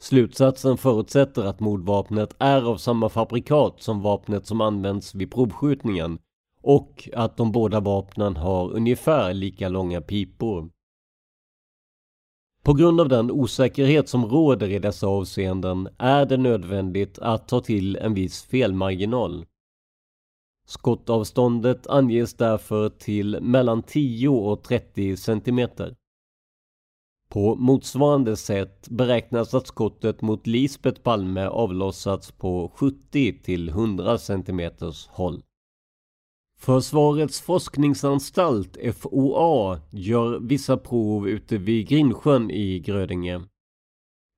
Slutsatsen 0.00 0.76
förutsätter 0.76 1.42
att 1.42 1.60
mordvapnet 1.60 2.36
är 2.38 2.62
av 2.62 2.76
samma 2.76 3.08
fabrikat 3.08 3.82
som 3.82 4.02
vapnet 4.02 4.46
som 4.46 4.60
används 4.60 5.14
vid 5.14 5.30
provskjutningen 5.30 6.18
och 6.62 7.08
att 7.14 7.36
de 7.36 7.52
båda 7.52 7.80
vapnen 7.80 8.36
har 8.36 8.72
ungefär 8.72 9.34
lika 9.34 9.68
långa 9.68 10.00
pipor. 10.00 10.70
På 12.66 12.74
grund 12.74 13.00
av 13.00 13.08
den 13.08 13.30
osäkerhet 13.30 14.08
som 14.08 14.24
råder 14.24 14.68
i 14.68 14.78
dessa 14.78 15.06
avseenden 15.06 15.88
är 15.98 16.26
det 16.26 16.36
nödvändigt 16.36 17.18
att 17.18 17.48
ta 17.48 17.60
till 17.60 17.96
en 17.96 18.14
viss 18.14 18.42
felmarginal. 18.42 19.46
Skottavståndet 20.68 21.86
anges 21.86 22.34
därför 22.34 22.88
till 22.88 23.38
mellan 23.40 23.82
10 23.82 24.28
och 24.28 24.62
30 24.62 25.16
cm. 25.16 25.68
På 27.28 27.54
motsvarande 27.54 28.36
sätt 28.36 28.88
beräknas 28.88 29.54
att 29.54 29.66
skottet 29.66 30.22
mot 30.22 30.46
Lisbeth 30.46 31.00
Palme 31.00 31.46
avlossats 31.46 32.32
på 32.32 32.72
70 32.74 33.42
till 33.42 33.68
100 33.68 34.18
cm 34.18 34.70
håll. 35.08 35.42
Försvarets 36.58 37.40
forskningsanstalt, 37.40 38.76
FOA, 38.94 39.80
gör 39.90 40.38
vissa 40.38 40.76
prov 40.76 41.28
ute 41.28 41.58
vid 41.58 41.88
Grindsjön 41.88 42.50
i 42.50 42.78
Grödinge. 42.78 43.42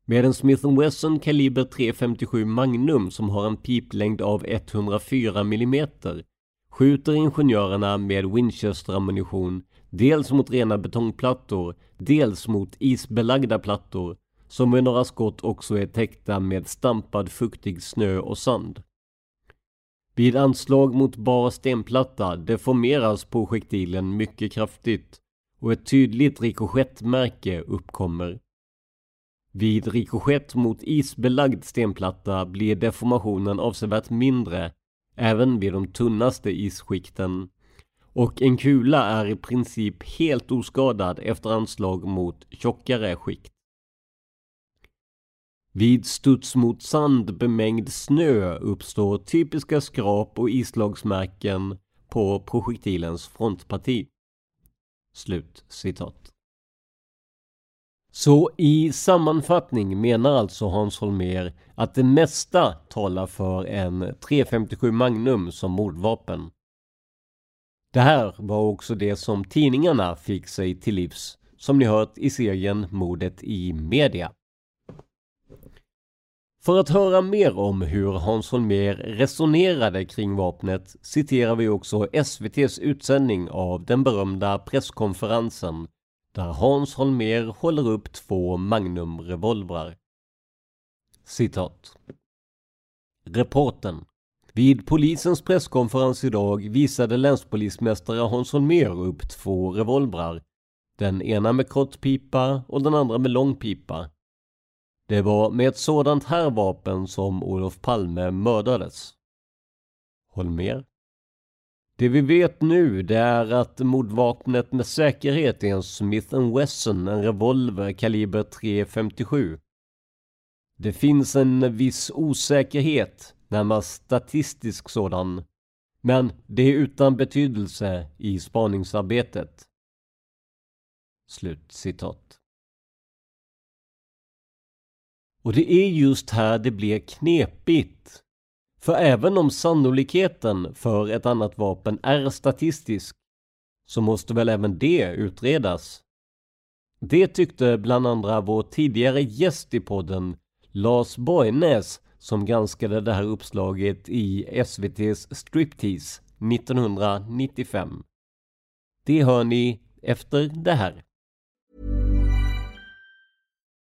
Med 0.04 0.24
en 0.24 0.35
Smith 0.35 0.78
Wesson 0.78 1.18
kaliber 1.18 1.64
.357 1.64 2.44
Magnum 2.44 3.11
som 3.11 3.31
har 3.31 3.46
en 3.46 3.57
piplängd 3.57 4.22
av 4.22 4.44
104 4.46 5.40
mm 5.40 5.88
skjuter 6.70 7.12
ingenjörerna 7.12 7.98
med 7.98 8.24
Winchester-ammunition 8.24 9.62
dels 9.90 10.33
mot 10.33 10.50
rena 10.50 10.78
betongplattor, 10.78 11.74
dels 11.98 12.48
mot 12.48 12.76
isbelagda 12.78 13.59
plattor 13.59 14.16
som 14.48 14.70
med 14.70 14.85
några 14.85 15.04
skott 15.04 15.44
också 15.44 15.78
är 15.78 15.87
täckta 15.87 16.40
med 16.40 16.68
stampad 16.68 17.28
fuktig 17.28 17.83
snö 17.83 18.18
och 18.18 18.38
sand. 18.38 18.83
Vid 20.18 20.37
anslag 20.37 20.94
mot 20.94 21.16
bar 21.16 21.50
stenplatta 21.50 22.37
deformeras 22.37 23.24
projektilen 23.24 24.16
mycket 24.16 24.52
kraftigt 24.52 25.20
och 25.61 25.72
ett 25.72 25.87
tydligt 25.87 26.40
rikoschettmärke 26.40 27.61
uppkommer. 27.61 28.38
Vid 29.52 29.88
rikoschett 29.88 30.54
mot 30.54 30.83
isbelagd 30.83 31.64
stenplatta 31.64 32.46
blir 32.46 32.76
deformationen 32.76 33.61
avsevärt 33.61 34.11
mindre 34.11 34.72
även 35.16 35.61
vid 35.61 35.72
de 35.72 35.87
tunnaste 35.87 36.50
isskikten 36.50 37.48
och 38.12 38.42
en 38.42 38.57
kula 38.57 39.04
är 39.04 39.26
i 39.26 39.37
princip 39.37 40.02
helt 40.18 40.50
oskadad 40.50 41.18
efter 41.22 41.50
anslag 41.50 42.04
mot 42.04 42.46
tjockare 42.50 43.16
skikt. 43.16 43.52
Vid 45.79 46.07
studs 46.07 46.57
mot 46.57 46.83
sand 46.83 47.38
bemängd 47.38 47.88
snö 47.88 48.55
uppstår 48.59 49.19
typiska 49.19 49.81
skrap 49.81 50.38
och 50.38 50.51
islagsmärken 50.51 51.79
på 52.09 52.41
projektilens 52.41 53.27
frontparti. 53.27 54.07
Slut 55.14 55.64
citat. 55.69 56.33
Så 58.12 58.51
i 58.57 58.93
sammanfattning 58.93 60.01
menar 60.01 60.31
alltså 60.31 60.69
Hans 60.69 60.99
Holmér 60.99 61.53
att 61.75 61.95
det 61.95 62.05
mesta 62.05 62.73
talar 62.73 63.27
för 63.27 63.64
en 63.64 64.14
357 64.29 64.91
Magnum 64.93 65.53
som 65.53 65.73
mordvapen. 65.73 66.51
Det 67.93 68.01
här 68.01 68.35
var 68.38 68.61
också 68.61 68.95
det 68.95 69.17
som 69.17 69.45
tidningarna 69.45 70.17
fick 70.17 70.47
sig 70.47 70.81
till 70.81 70.95
livs, 70.95 71.38
som 71.57 71.79
ni 71.79 71.85
hört 71.85 72.19
i 72.19 72.31
serien 72.31 72.87
Mordet 72.91 73.43
i 73.43 73.73
Media. 73.73 74.33
För 76.61 76.79
att 76.79 76.88
höra 76.88 77.21
mer 77.21 77.59
om 77.59 77.83
hur 77.83 78.12
Hans 78.12 78.51
Holmér 78.51 78.94
resonerade 78.94 80.05
kring 80.05 80.37
vapnet 80.37 80.97
citerar 81.03 81.57
vi 81.57 81.68
också 81.68 82.09
SVTs 82.12 82.79
utsändning 82.79 83.51
av 83.51 83.85
den 83.85 84.05
berömda 84.05 84.59
presskonferensen 84.59 85.88
där 86.33 86.53
Hans 86.53 86.94
Holmér 86.94 87.55
håller 87.59 87.88
upp 87.88 88.12
två 88.12 88.57
Magnum-revolvrar. 88.57 89.97
Citat. 91.25 91.97
Reporten. 93.25 94.05
Vid 94.53 94.87
polisens 94.87 95.42
presskonferens 95.42 96.25
idag 96.25 96.68
visade 96.71 97.16
länspolismästare 97.16 98.18
Hans 98.18 98.53
Holmér 98.53 99.07
upp 99.07 99.29
två 99.29 99.73
revolvrar. 99.73 100.42
Den 100.99 101.23
ena 101.23 101.53
med 101.53 101.68
kort 101.68 102.01
pipa 102.01 102.62
och 102.68 102.83
den 102.83 102.94
andra 102.94 103.18
med 103.18 103.31
lång 103.31 103.57
pipa. 103.57 104.11
Det 105.09 105.23
var 105.23 105.51
med 105.51 105.68
ett 105.68 105.79
sådant 105.79 106.25
här 106.25 106.51
vapen 106.51 107.07
som 107.07 107.42
Olof 107.42 107.81
Palme 107.81 108.31
mördades. 108.31 109.14
Holmer. 110.31 110.85
Det 111.97 112.09
vi 112.09 112.21
vet 112.21 112.62
nu 112.62 113.03
det 113.03 113.16
är 113.16 113.53
att 113.53 113.79
mordvapnet 113.79 114.73
med 114.73 114.87
säkerhet 114.87 115.64
är 115.64 115.68
en 115.68 115.83
Smith 115.83 116.55
Wesson, 116.57 117.09
en 117.09 117.23
revolver 117.23 117.92
kaliber 117.92 118.42
.357. 118.42 119.61
Det 120.77 120.92
finns 120.92 121.37
en 121.37 121.77
viss 121.77 122.11
osäkerhet, 122.14 123.35
närmast 123.49 124.05
statistisk 124.05 124.88
sådan, 124.88 125.44
men 126.01 126.33
det 126.47 126.62
är 126.62 126.73
utan 126.73 127.16
betydelse 127.16 128.07
i 128.18 128.40
spaningsarbetet. 128.40 129.68
Slut 131.29 131.73
citat. 131.73 132.28
Och 135.49 135.55
det 135.55 135.73
är 135.73 135.89
just 135.89 136.31
här 136.31 136.59
det 136.59 136.71
blir 136.71 136.99
knepigt. 136.99 138.23
För 138.81 138.95
även 138.95 139.39
om 139.39 139.51
sannolikheten 139.51 140.75
för 140.75 141.11
ett 141.11 141.27
annat 141.27 141.59
vapen 141.59 141.99
är 142.03 142.31
statistisk 142.31 143.17
så 143.87 144.01
måste 144.01 144.35
väl 144.35 144.49
även 144.49 144.79
det 144.79 145.13
utredas. 145.13 146.03
Det 147.01 147.27
tyckte 147.27 147.79
bland 147.79 148.07
andra 148.07 148.41
vår 148.41 148.63
tidigare 148.63 149.23
gäst 149.23 149.75
i 149.75 149.81
podden 149.81 150.37
Lars 150.73 151.17
Borgnäs 151.17 152.01
som 152.19 152.45
granskade 152.45 153.01
det 153.01 153.13
här 153.13 153.25
uppslaget 153.25 154.09
i 154.09 154.47
SVT's 154.47 155.35
Striptease 155.35 156.23
1995. 156.53 158.03
Det 159.05 159.25
hör 159.25 159.45
ni 159.45 159.81
efter 160.03 160.49
det 160.49 160.75
här. 160.75 161.08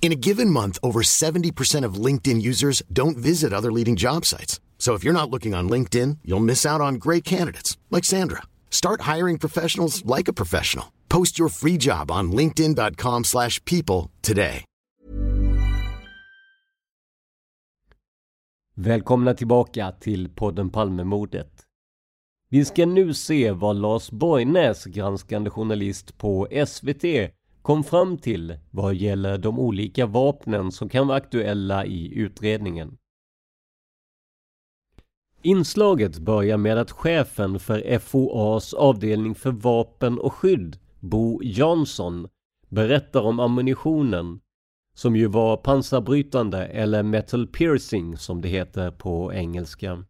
In 0.00 0.12
a 0.12 0.22
given 0.28 0.50
month, 0.50 0.78
over 0.82 1.02
70% 1.02 1.84
of 1.84 2.06
LinkedIn 2.06 2.40
users 2.40 2.82
don't 2.90 3.18
visit 3.18 3.52
other 3.52 3.70
leading 3.70 3.96
job 3.96 4.24
sites. 4.24 4.60
So 4.78 4.94
if 4.94 5.04
you're 5.04 5.20
not 5.20 5.30
looking 5.30 5.54
on 5.54 5.68
LinkedIn, 5.68 6.18
you'll 6.24 6.44
miss 6.44 6.64
out 6.64 6.80
on 6.80 6.94
great 6.94 7.24
candidates 7.24 7.76
like 7.90 8.06
Sandra. 8.06 8.42
Start 8.70 9.02
hiring 9.02 9.38
professionals 9.38 10.02
like 10.06 10.28
a 10.28 10.32
professional. 10.32 10.86
Post 11.08 11.38
your 11.38 11.50
free 11.50 11.76
job 11.76 12.10
on 12.10 12.32
linkedin.com/people 12.32 14.10
today. 14.22 14.64
Välkomna 18.80 19.34
tillbaka 19.34 19.92
till 20.00 20.28
podden 20.28 20.70
Palmemordet. 20.70 21.64
Vi 22.50 22.64
ska 22.64 22.86
nu 22.86 23.14
se 23.14 23.52
vad 23.52 23.76
Lars 23.76 24.10
Borgnäs, 24.10 24.84
granskande 24.84 25.50
journalist 25.50 26.18
på 26.18 26.48
SVT, 26.66 27.04
kom 27.68 27.84
fram 27.84 28.18
till 28.18 28.58
vad 28.70 28.94
gäller 28.94 29.38
de 29.38 29.58
olika 29.58 30.06
vapnen 30.06 30.72
som 30.72 30.88
kan 30.88 31.06
vara 31.06 31.18
aktuella 31.18 31.86
i 31.86 32.14
utredningen. 32.14 32.98
Inslaget 35.42 36.18
börjar 36.18 36.56
med 36.56 36.78
att 36.78 36.90
chefen 36.90 37.58
för 37.58 37.98
FOAs 37.98 38.74
avdelning 38.74 39.34
för 39.34 39.50
vapen 39.50 40.18
och 40.18 40.32
skydd, 40.32 40.78
Bo 41.00 41.40
Jansson, 41.42 42.28
berättar 42.68 43.20
om 43.20 43.40
ammunitionen 43.40 44.40
som 44.94 45.16
ju 45.16 45.26
var 45.26 45.56
pansarbrytande 45.56 46.66
eller 46.66 47.02
metal 47.02 47.46
piercing 47.46 48.16
som 48.16 48.40
det 48.40 48.48
heter 48.48 48.90
på 48.90 49.32
engelska. 49.32 50.04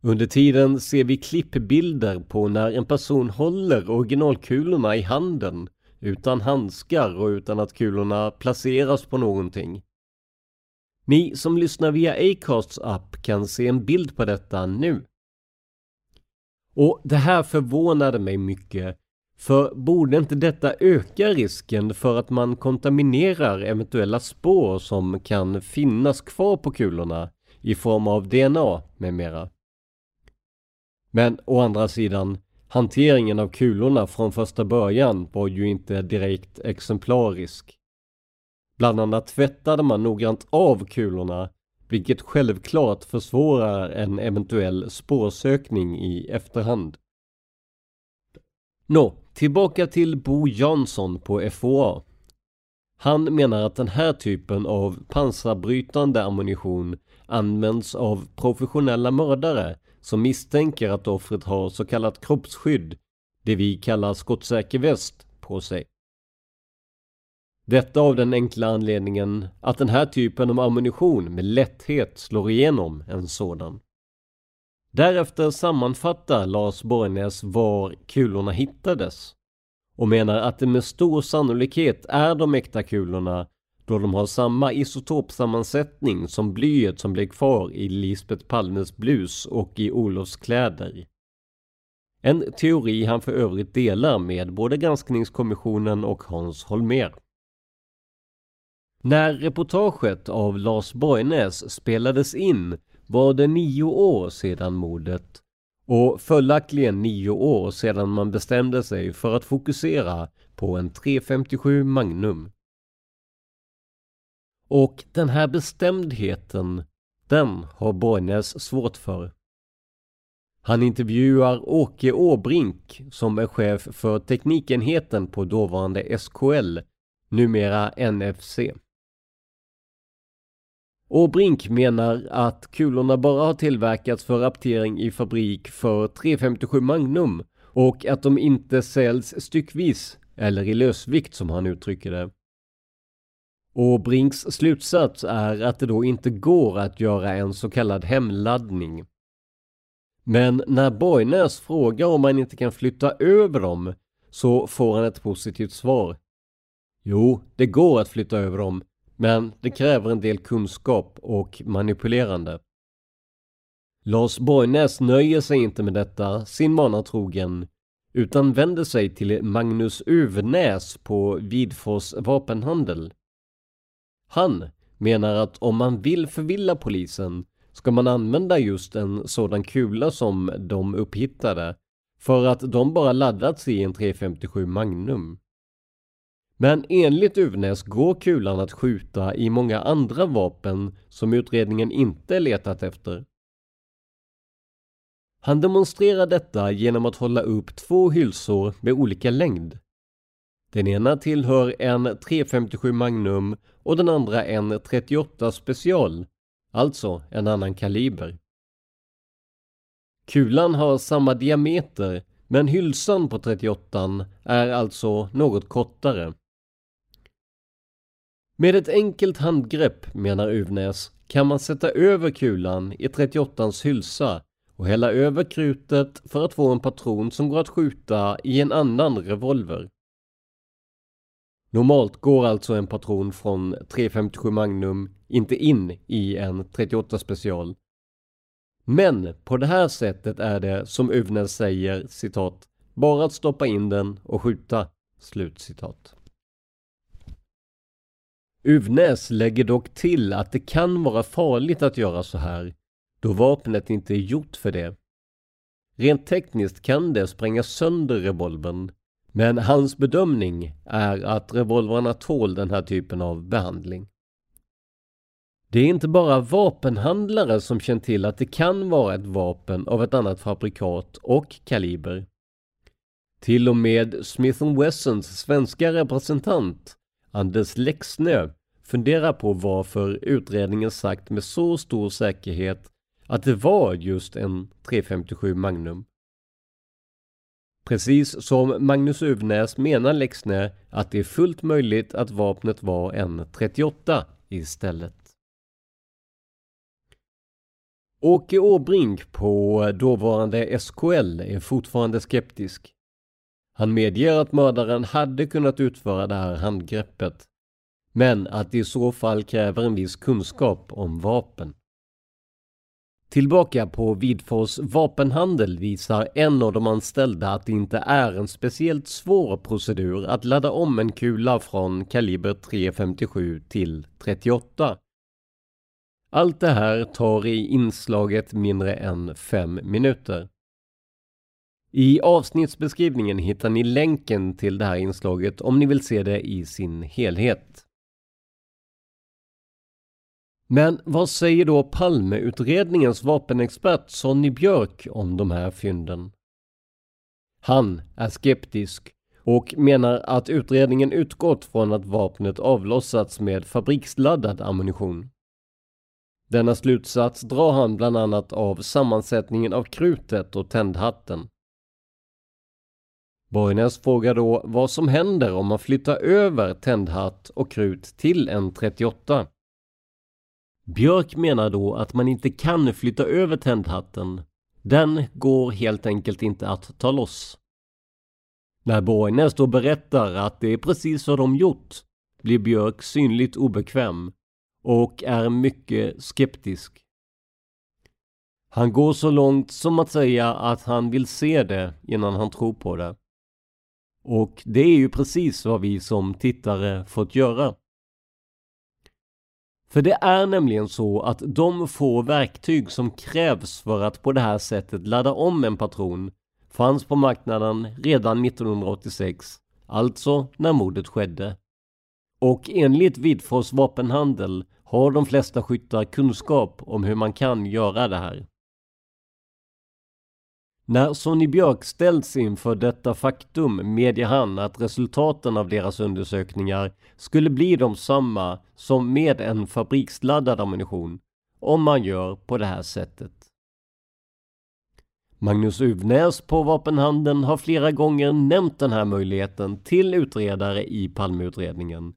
Under 0.00 0.26
tiden 0.26 0.80
ser 0.80 1.04
vi 1.04 1.16
klippbilder 1.16 2.20
på 2.20 2.48
när 2.48 2.72
en 2.72 2.86
person 2.86 3.30
håller 3.30 3.90
originalkulorna 3.90 4.96
i 4.96 5.02
handen 5.02 5.68
utan 6.06 6.40
handskar 6.40 7.14
och 7.14 7.26
utan 7.26 7.60
att 7.60 7.72
kulorna 7.72 8.30
placeras 8.30 9.06
på 9.06 9.18
någonting. 9.18 9.82
Ni 11.04 11.36
som 11.36 11.58
lyssnar 11.58 11.92
via 11.92 12.32
Acasts 12.32 12.78
app 12.78 13.22
kan 13.22 13.46
se 13.46 13.66
en 13.66 13.84
bild 13.84 14.16
på 14.16 14.24
detta 14.24 14.66
nu. 14.66 15.04
Och 16.74 17.00
det 17.04 17.16
här 17.16 17.42
förvånade 17.42 18.18
mig 18.18 18.38
mycket 18.38 18.96
för 19.38 19.74
borde 19.74 20.16
inte 20.16 20.34
detta 20.34 20.74
öka 20.80 21.28
risken 21.28 21.94
för 21.94 22.18
att 22.18 22.30
man 22.30 22.56
kontaminerar 22.56 23.60
eventuella 23.60 24.20
spår 24.20 24.78
som 24.78 25.20
kan 25.20 25.60
finnas 25.60 26.20
kvar 26.20 26.56
på 26.56 26.70
kulorna 26.70 27.30
i 27.60 27.74
form 27.74 28.08
av 28.08 28.28
DNA 28.28 28.82
med 28.96 29.14
mera? 29.14 29.50
Men 31.10 31.38
å 31.44 31.60
andra 31.60 31.88
sidan, 31.88 32.38
hanteringen 32.68 33.38
av 33.38 33.48
kulorna 33.48 34.06
från 34.06 34.32
första 34.32 34.64
början 34.64 35.28
var 35.32 35.48
ju 35.48 35.68
inte 35.68 36.02
direkt 36.02 36.58
exemplarisk. 36.58 37.78
Bland 38.78 39.00
annat 39.00 39.26
tvättade 39.26 39.82
man 39.82 40.02
noggrant 40.02 40.46
av 40.50 40.84
kulorna, 40.84 41.50
vilket 41.88 42.20
självklart 42.20 43.04
försvårar 43.04 43.90
en 43.90 44.18
eventuell 44.18 44.90
spårsökning 44.90 45.98
i 45.98 46.26
efterhand. 46.30 46.96
Nå, 48.86 49.14
tillbaka 49.34 49.86
till 49.86 50.16
Bo 50.16 50.48
Jansson 50.48 51.20
på 51.20 51.50
FOA. 51.50 52.02
Han 52.98 53.34
menar 53.34 53.62
att 53.62 53.74
den 53.74 53.88
här 53.88 54.12
typen 54.12 54.66
av 54.66 55.04
pansarbrytande 55.08 56.24
ammunition 56.24 56.98
används 57.26 57.94
av 57.94 58.28
professionella 58.36 59.10
mördare 59.10 59.76
som 60.06 60.22
misstänker 60.22 60.90
att 60.90 61.06
offret 61.06 61.44
har 61.44 61.68
så 61.68 61.84
kallat 61.84 62.26
kroppsskydd, 62.26 62.98
det 63.42 63.56
vi 63.56 63.76
kallar 63.76 64.14
skottsäker 64.14 64.78
väst, 64.78 65.26
på 65.40 65.60
sig. 65.60 65.84
Detta 67.66 68.00
av 68.00 68.16
den 68.16 68.32
enkla 68.32 68.66
anledningen 68.66 69.46
att 69.60 69.78
den 69.78 69.88
här 69.88 70.06
typen 70.06 70.50
av 70.50 70.60
ammunition 70.60 71.34
med 71.34 71.44
lätthet 71.44 72.18
slår 72.18 72.50
igenom 72.50 73.04
en 73.08 73.28
sådan. 73.28 73.80
Därefter 74.90 75.50
sammanfattar 75.50 76.46
Lars 76.46 76.82
Borgnäs 76.82 77.44
var 77.44 77.94
kulorna 78.06 78.50
hittades 78.50 79.34
och 79.96 80.08
menar 80.08 80.36
att 80.36 80.58
det 80.58 80.66
med 80.66 80.84
stor 80.84 81.22
sannolikhet 81.22 82.06
är 82.08 82.34
de 82.34 82.54
äkta 82.54 82.82
kulorna 82.82 83.46
då 83.86 83.98
de 83.98 84.14
har 84.14 84.26
samma 84.26 84.72
isotopsammansättning 84.72 86.28
som 86.28 86.54
blyet 86.54 87.00
som 87.00 87.12
blev 87.12 87.26
kvar 87.26 87.72
i 87.72 87.88
Lisbeth 87.88 88.46
Palmes 88.46 88.96
blus 88.96 89.46
och 89.46 89.72
i 89.80 89.90
Olofs 89.90 90.36
kläder. 90.36 91.06
En 92.22 92.52
teori 92.52 93.04
han 93.04 93.20
för 93.20 93.32
övrigt 93.32 93.74
delar 93.74 94.18
med 94.18 94.54
både 94.54 94.76
granskningskommissionen 94.76 96.04
och 96.04 96.22
Hans 96.22 96.64
Holmér. 96.64 97.14
När 99.02 99.34
reportaget 99.34 100.28
av 100.28 100.58
Lars 100.58 100.92
Borgnäs 100.92 101.70
spelades 101.70 102.34
in 102.34 102.78
var 103.06 103.34
det 103.34 103.46
nio 103.46 103.82
år 103.82 104.30
sedan 104.30 104.74
mordet 104.74 105.42
och 105.86 106.20
följaktligen 106.20 107.02
nio 107.02 107.30
år 107.30 107.70
sedan 107.70 108.08
man 108.08 108.30
bestämde 108.30 108.82
sig 108.82 109.12
för 109.12 109.36
att 109.36 109.44
fokusera 109.44 110.28
på 110.54 110.76
en 110.76 110.90
357 110.90 111.84
Magnum. 111.84 112.50
Och 114.68 115.04
den 115.12 115.28
här 115.28 115.48
bestämdheten, 115.48 116.84
den 117.28 117.66
har 117.74 117.92
Borgnäs 117.92 118.62
svårt 118.62 118.96
för. 118.96 119.32
Han 120.62 120.82
intervjuar 120.82 121.68
Åke 121.68 122.12
Åbrink 122.12 123.02
som 123.10 123.38
är 123.38 123.46
chef 123.46 123.88
för 123.92 124.18
teknikenheten 124.18 125.26
på 125.26 125.44
dåvarande 125.44 126.18
SKL, 126.18 126.78
numera 127.28 128.10
NFC. 128.12 128.58
Åbrink 131.08 131.68
menar 131.68 132.28
att 132.30 132.70
kulorna 132.70 133.16
bara 133.16 133.46
har 133.46 133.54
tillverkats 133.54 134.24
för 134.24 134.38
raptering 134.38 135.00
i 135.00 135.10
fabrik 135.10 135.68
för 135.68 136.08
357 136.08 136.80
Magnum 136.80 137.42
och 137.62 138.06
att 138.06 138.22
de 138.22 138.38
inte 138.38 138.82
säljs 138.82 139.34
styckvis 139.44 140.18
eller 140.36 140.62
i 140.62 140.74
lösvikt 140.74 141.34
som 141.34 141.50
han 141.50 141.66
uttrycker 141.66 142.10
det. 142.10 142.30
Och 143.78 144.00
Brinks 144.00 144.38
slutsats 144.38 145.24
är 145.24 145.60
att 145.60 145.78
det 145.78 145.86
då 145.86 146.04
inte 146.04 146.30
går 146.30 146.78
att 146.78 147.00
göra 147.00 147.32
en 147.32 147.54
så 147.54 147.70
kallad 147.70 148.04
hemladdning. 148.04 149.06
Men 150.24 150.62
när 150.66 150.90
Borgnäs 150.90 151.60
frågar 151.60 152.06
om 152.06 152.20
man 152.20 152.38
inte 152.38 152.56
kan 152.56 152.72
flytta 152.72 153.10
över 153.10 153.60
dem 153.60 153.94
så 154.30 154.66
får 154.66 154.96
han 154.96 155.04
ett 155.04 155.22
positivt 155.22 155.72
svar. 155.72 156.16
Jo, 157.02 157.40
det 157.56 157.66
går 157.66 158.00
att 158.00 158.08
flytta 158.08 158.38
över 158.38 158.58
dem, 158.58 158.82
men 159.16 159.52
det 159.60 159.70
kräver 159.70 160.10
en 160.10 160.20
del 160.20 160.38
kunskap 160.38 161.18
och 161.22 161.62
manipulerande. 161.64 162.58
Lars 164.04 164.38
Borgnäs 164.38 165.00
nöjer 165.00 165.40
sig 165.40 165.58
inte 165.58 165.82
med 165.82 165.94
detta, 165.94 166.46
sin 166.46 166.72
mana 166.72 167.02
trogen, 167.02 167.68
utan 168.12 168.52
vänder 168.52 168.84
sig 168.84 169.14
till 169.14 169.42
Magnus 169.42 170.02
Uvnäs 170.06 170.98
på 170.98 171.38
Vidfors 171.42 172.14
vapenhandel. 172.18 173.12
Han 174.28 174.64
menar 174.98 175.34
att 175.34 175.58
om 175.58 175.76
man 175.76 176.02
vill 176.02 176.26
förvilla 176.26 176.76
polisen 176.76 177.44
ska 177.72 177.90
man 177.90 178.06
använda 178.06 178.58
just 178.58 178.96
en 178.96 179.28
sådan 179.28 179.64
kula 179.64 180.10
som 180.10 180.52
de 180.58 180.94
upphittade 180.94 181.76
för 182.18 182.46
att 182.46 182.60
de 182.60 182.94
bara 182.94 183.12
laddats 183.12 183.68
i 183.68 183.82
en 183.82 183.92
357 183.92 184.66
Magnum. 184.66 185.38
Men 186.56 186.84
enligt 186.88 187.38
Uvnäs 187.38 187.82
går 187.82 188.20
kulan 188.20 188.60
att 188.60 188.72
skjuta 188.72 189.34
i 189.34 189.50
många 189.50 189.80
andra 189.80 190.26
vapen 190.26 190.96
som 191.08 191.32
utredningen 191.32 191.92
inte 191.92 192.40
letat 192.40 192.82
efter. 192.82 193.24
Han 195.40 195.60
demonstrerar 195.60 196.26
detta 196.26 196.70
genom 196.72 197.06
att 197.06 197.16
hålla 197.16 197.40
upp 197.40 197.76
två 197.76 198.10
hylsor 198.10 198.74
med 198.80 198.92
olika 198.92 199.30
längd. 199.30 199.78
Den 200.72 200.86
ena 200.86 201.16
tillhör 201.16 201.74
en 201.78 202.18
357 202.18 202.92
Magnum 202.92 203.56
och 203.82 203.96
den 203.96 204.08
andra 204.08 204.44
en 204.44 204.80
38 204.84 205.52
special, 205.52 206.26
alltså 206.72 207.22
en 207.30 207.46
annan 207.46 207.74
kaliber. 207.74 208.38
Kulan 210.26 210.74
har 210.74 210.98
samma 210.98 211.34
diameter 211.34 212.22
men 212.46 212.68
hylsan 212.68 213.28
på 213.28 213.38
38 213.38 214.26
är 214.42 214.68
alltså 214.68 215.28
något 215.32 215.68
kortare. 215.68 216.32
Med 218.58 218.74
ett 218.74 218.88
enkelt 218.88 219.38
handgrepp, 219.38 220.14
menar 220.14 220.48
Uvnäs, 220.48 221.12
kan 221.26 221.46
man 221.46 221.58
sätta 221.58 221.90
över 221.90 222.30
kulan 222.30 222.92
i 222.92 223.08
38ans 223.08 223.84
hylsa 223.84 224.42
och 224.76 224.86
hälla 224.86 225.12
över 225.12 225.44
krutet 225.44 226.22
för 226.30 226.44
att 226.44 226.54
få 226.54 226.72
en 226.72 226.80
patron 226.80 227.30
som 227.30 227.48
går 227.48 227.60
att 227.60 227.68
skjuta 227.68 228.38
i 228.44 228.60
en 228.60 228.72
annan 228.72 229.18
revolver. 229.18 229.88
Normalt 231.76 232.16
går 232.16 232.46
alltså 232.46 232.74
en 232.74 232.86
patron 232.86 233.32
från 233.32 233.76
357 233.88 234.50
Magnum 234.50 235.14
inte 235.28 235.56
in 235.56 235.98
i 236.06 236.36
en 236.36 236.64
38 236.64 237.18
special. 237.18 237.74
Men 238.84 239.34
på 239.44 239.56
det 239.56 239.66
här 239.66 239.88
sättet 239.88 240.38
är 240.38 240.60
det 240.60 240.86
som 240.86 241.10
Uvnäs 241.10 241.54
säger 241.54 242.06
citat 242.06 242.68
bara 242.94 243.24
att 243.24 243.32
stoppa 243.32 243.66
in 243.66 243.88
den 243.88 244.20
och 244.22 244.42
skjuta. 244.42 244.88
Slut 245.18 245.58
citat. 245.58 246.14
Uvnäs 248.62 249.30
lägger 249.30 249.64
dock 249.64 249.88
till 249.88 250.32
att 250.32 250.52
det 250.52 250.60
kan 250.60 251.02
vara 251.02 251.22
farligt 251.22 251.82
att 251.82 251.96
göra 251.96 252.22
så 252.22 252.38
här 252.38 252.74
då 253.20 253.32
vapnet 253.32 253.90
inte 253.90 254.14
är 254.14 254.18
gjort 254.18 254.56
för 254.56 254.72
det. 254.72 254.96
Rent 255.96 256.26
tekniskt 256.26 256.82
kan 256.82 257.12
det 257.12 257.26
spränga 257.26 257.62
sönder 257.62 258.20
revolvern 258.20 258.90
men 259.36 259.58
hans 259.58 259.96
bedömning 259.96 260.74
är 260.84 261.22
att 261.22 261.54
revolvrarna 261.54 262.14
tål 262.14 262.54
den 262.54 262.70
här 262.70 262.82
typen 262.82 263.22
av 263.22 263.42
behandling. 263.42 264.08
Det 265.68 265.80
är 265.80 265.84
inte 265.84 266.08
bara 266.08 266.40
vapenhandlare 266.40 267.60
som 267.60 267.80
känt 267.80 268.04
till 268.04 268.24
att 268.24 268.38
det 268.38 268.46
kan 268.46 268.90
vara 268.90 269.14
ett 269.14 269.26
vapen 269.26 269.88
av 269.88 270.04
ett 270.04 270.14
annat 270.14 270.40
fabrikat 270.40 271.16
och 271.16 271.56
kaliber. 271.64 272.26
Till 273.40 273.68
och 273.68 273.76
med 273.76 274.26
Smith 274.26 274.78
Wessons 274.78 275.38
svenska 275.38 275.92
representant 275.92 276.96
Anders 277.30 277.76
Lexnö 277.76 278.50
funderar 278.82 279.32
på 279.32 279.52
varför 279.52 280.18
utredningen 280.22 280.90
sagt 280.90 281.30
med 281.30 281.44
så 281.44 281.78
stor 281.78 282.10
säkerhet 282.10 282.90
att 283.26 283.42
det 283.42 283.54
var 283.54 283.94
just 283.94 284.36
en 284.36 284.68
357 284.88 285.54
Magnum. 285.54 286.04
Precis 287.88 288.42
som 288.46 288.86
Magnus 288.86 289.22
Uvnäs 289.22 289.76
menar 289.76 290.12
Lexner 290.12 290.72
att 290.90 291.10
det 291.10 291.18
är 291.18 291.24
fullt 291.24 291.62
möjligt 291.62 292.14
att 292.14 292.30
vapnet 292.30 292.82
var 292.82 293.12
en 293.12 293.46
38 293.52 294.26
istället. 294.48 295.14
Åke 298.20 298.58
Åbrink 298.58 299.32
på 299.32 299.92
dåvarande 299.92 300.78
SKL 300.78 301.40
är 301.40 301.60
fortfarande 301.60 302.20
skeptisk. 302.20 302.92
Han 303.72 303.94
medger 303.94 304.40
att 304.40 304.52
mördaren 304.52 305.04
hade 305.04 305.46
kunnat 305.46 305.80
utföra 305.80 306.26
det 306.26 306.34
här 306.34 306.56
handgreppet, 306.56 307.44
men 308.12 308.46
att 308.46 308.72
det 308.72 308.78
i 308.78 308.84
så 308.84 309.12
fall 309.12 309.42
kräver 309.42 309.82
en 309.82 309.94
viss 309.94 310.16
kunskap 310.16 310.92
om 310.92 311.20
vapen. 311.20 311.74
Tillbaka 313.36 313.86
på 313.86 314.14
Vidfors 314.14 314.78
vapenhandel 314.78 315.78
visar 315.78 316.28
en 316.34 316.62
av 316.62 316.72
de 316.72 316.86
anställda 316.86 317.50
att 317.50 317.66
det 317.66 317.72
inte 317.72 317.98
är 317.98 318.32
en 318.32 318.48
speciellt 318.48 319.08
svår 319.08 319.56
procedur 319.56 320.24
att 320.24 320.44
ladda 320.44 320.70
om 320.70 320.98
en 320.98 321.12
kula 321.12 321.58
från 321.58 322.04
kaliber 322.04 322.54
.357 322.54 323.62
till 323.68 324.06
38. 324.18 324.98
Allt 326.30 326.60
det 326.60 326.70
här 326.70 327.04
tar 327.04 327.46
i 327.46 327.66
inslaget 327.66 328.52
mindre 328.52 328.94
än 328.94 329.34
5 329.34 329.80
minuter. 329.82 330.48
I 331.92 332.20
avsnittsbeskrivningen 332.20 333.38
hittar 333.38 333.70
ni 333.70 333.84
länken 333.84 334.56
till 334.56 334.78
det 334.78 334.84
här 334.84 334.96
inslaget 334.96 335.60
om 335.60 335.78
ni 335.78 335.86
vill 335.86 336.04
se 336.04 336.22
det 336.22 336.40
i 336.40 336.64
sin 336.64 337.02
helhet. 337.02 337.85
Men 340.68 341.00
vad 341.04 341.28
säger 341.28 341.64
då 341.64 341.82
Palmeutredningens 341.82 343.24
vapenexpert 343.24 344.10
Sonny 344.10 344.50
Björk 344.50 345.06
om 345.10 345.36
de 345.36 345.50
här 345.50 345.70
fynden? 345.70 346.32
Han 347.60 348.02
är 348.16 348.28
skeptisk 348.28 349.12
och 349.44 349.74
menar 349.76 350.20
att 350.24 350.48
utredningen 350.48 351.12
utgått 351.12 351.64
från 351.64 351.92
att 351.92 352.04
vapnet 352.04 352.58
avlossats 352.58 353.40
med 353.40 353.64
fabriksladdad 353.64 354.60
ammunition. 354.60 355.30
Denna 356.48 356.74
slutsats 356.74 357.40
drar 357.40 357.72
han 357.72 357.96
bland 357.96 358.16
annat 358.16 358.52
av 358.52 358.76
sammansättningen 358.76 359.72
av 359.72 359.84
krutet 359.84 360.56
och 360.56 360.70
tändhatten. 360.70 361.48
Borgnäs 363.48 363.98
frågar 363.98 364.34
då 364.34 364.62
vad 364.64 364.90
som 364.90 365.08
händer 365.08 365.52
om 365.52 365.66
man 365.66 365.78
flyttar 365.78 366.16
över 366.16 366.74
tändhatt 366.74 367.50
och 367.54 367.70
krut 367.70 368.02
till 368.04 368.48
en 368.48 368.72
38. 368.72 369.46
Björk 370.86 371.36
menar 371.36 371.70
då 371.70 371.94
att 371.94 372.14
man 372.14 372.28
inte 372.28 372.50
kan 372.50 372.94
flytta 372.94 373.24
över 373.24 373.56
tändhatten. 373.56 374.42
Den 374.82 375.24
går 375.34 375.70
helt 375.70 376.06
enkelt 376.06 376.42
inte 376.42 376.68
att 376.68 376.98
ta 376.98 377.10
loss. 377.10 377.58
När 378.84 379.00
Borgnäs 379.00 379.54
då 379.54 379.66
berättar 379.66 380.34
att 380.34 380.60
det 380.60 380.68
är 380.68 380.76
precis 380.76 381.28
vad 381.28 381.38
de 381.38 381.56
gjort 381.56 381.94
blir 382.42 382.58
Björk 382.58 383.02
synligt 383.02 383.56
obekväm 383.56 384.32
och 384.84 385.24
är 385.24 385.48
mycket 385.48 386.22
skeptisk. 386.22 387.02
Han 388.70 388.92
går 388.92 389.12
så 389.12 389.30
långt 389.30 389.70
som 389.70 389.98
att 389.98 390.10
säga 390.10 390.54
att 390.54 390.82
han 390.82 391.10
vill 391.10 391.26
se 391.26 391.62
det 391.62 391.94
innan 392.02 392.34
han 392.34 392.50
tror 392.50 392.72
på 392.72 392.96
det. 392.96 393.16
Och 394.24 394.62
det 394.64 394.80
är 394.80 394.96
ju 394.96 395.08
precis 395.08 395.64
vad 395.64 395.80
vi 395.80 396.00
som 396.00 396.34
tittare 396.34 397.04
fått 397.04 397.34
göra. 397.34 397.74
För 399.88 400.02
det 400.02 400.18
är 400.20 400.46
nämligen 400.46 400.88
så 400.88 401.20
att 401.20 401.42
de 401.46 401.88
få 401.88 402.22
verktyg 402.22 402.90
som 402.90 403.10
krävs 403.10 403.80
för 403.80 404.02
att 404.02 404.22
på 404.22 404.32
det 404.32 404.40
här 404.40 404.58
sättet 404.58 405.06
ladda 405.06 405.32
om 405.32 405.64
en 405.64 405.76
patron 405.76 406.30
fanns 406.70 407.04
på 407.04 407.16
marknaden 407.16 407.88
redan 408.02 408.44
1986, 408.44 409.56
alltså 409.86 410.46
när 410.56 410.72
mordet 410.72 411.08
skedde. 411.08 411.56
Och 412.38 412.70
enligt 412.70 413.18
Vidfors 413.18 413.72
vapenhandel 413.72 414.64
har 414.84 415.10
de 415.10 415.26
flesta 415.26 415.62
skyttar 415.62 416.04
kunskap 416.04 416.82
om 416.86 417.04
hur 417.04 417.14
man 417.14 417.32
kan 417.32 417.66
göra 417.66 418.08
det 418.08 418.16
här. 418.16 418.46
När 420.88 421.12
Sonny 421.12 421.46
Björk 421.46 421.84
ställs 421.84 422.36
inför 422.36 422.74
detta 422.74 423.14
faktum 423.14 423.94
medger 423.94 424.26
han 424.26 424.58
att 424.58 424.80
resultaten 424.80 425.56
av 425.56 425.68
deras 425.68 426.00
undersökningar 426.00 426.92
skulle 427.16 427.50
bli 427.50 427.76
de 427.76 427.96
samma 427.96 428.58
som 428.74 429.12
med 429.12 429.40
en 429.40 429.66
fabriksladdad 429.66 430.60
ammunition 430.60 431.18
om 431.60 431.82
man 431.82 432.02
gör 432.02 432.34
på 432.34 432.58
det 432.58 432.66
här 432.66 432.82
sättet. 432.82 433.32
Magnus 435.38 435.80
Uvnäs 435.80 436.40
på 436.40 436.62
vapenhandeln 436.62 437.44
har 437.44 437.56
flera 437.56 437.92
gånger 437.92 438.32
nämnt 438.32 438.78
den 438.78 438.92
här 438.92 439.04
möjligheten 439.04 439.82
till 439.82 440.14
utredare 440.14 440.84
i 440.84 441.08
Palmeutredningen. 441.08 442.14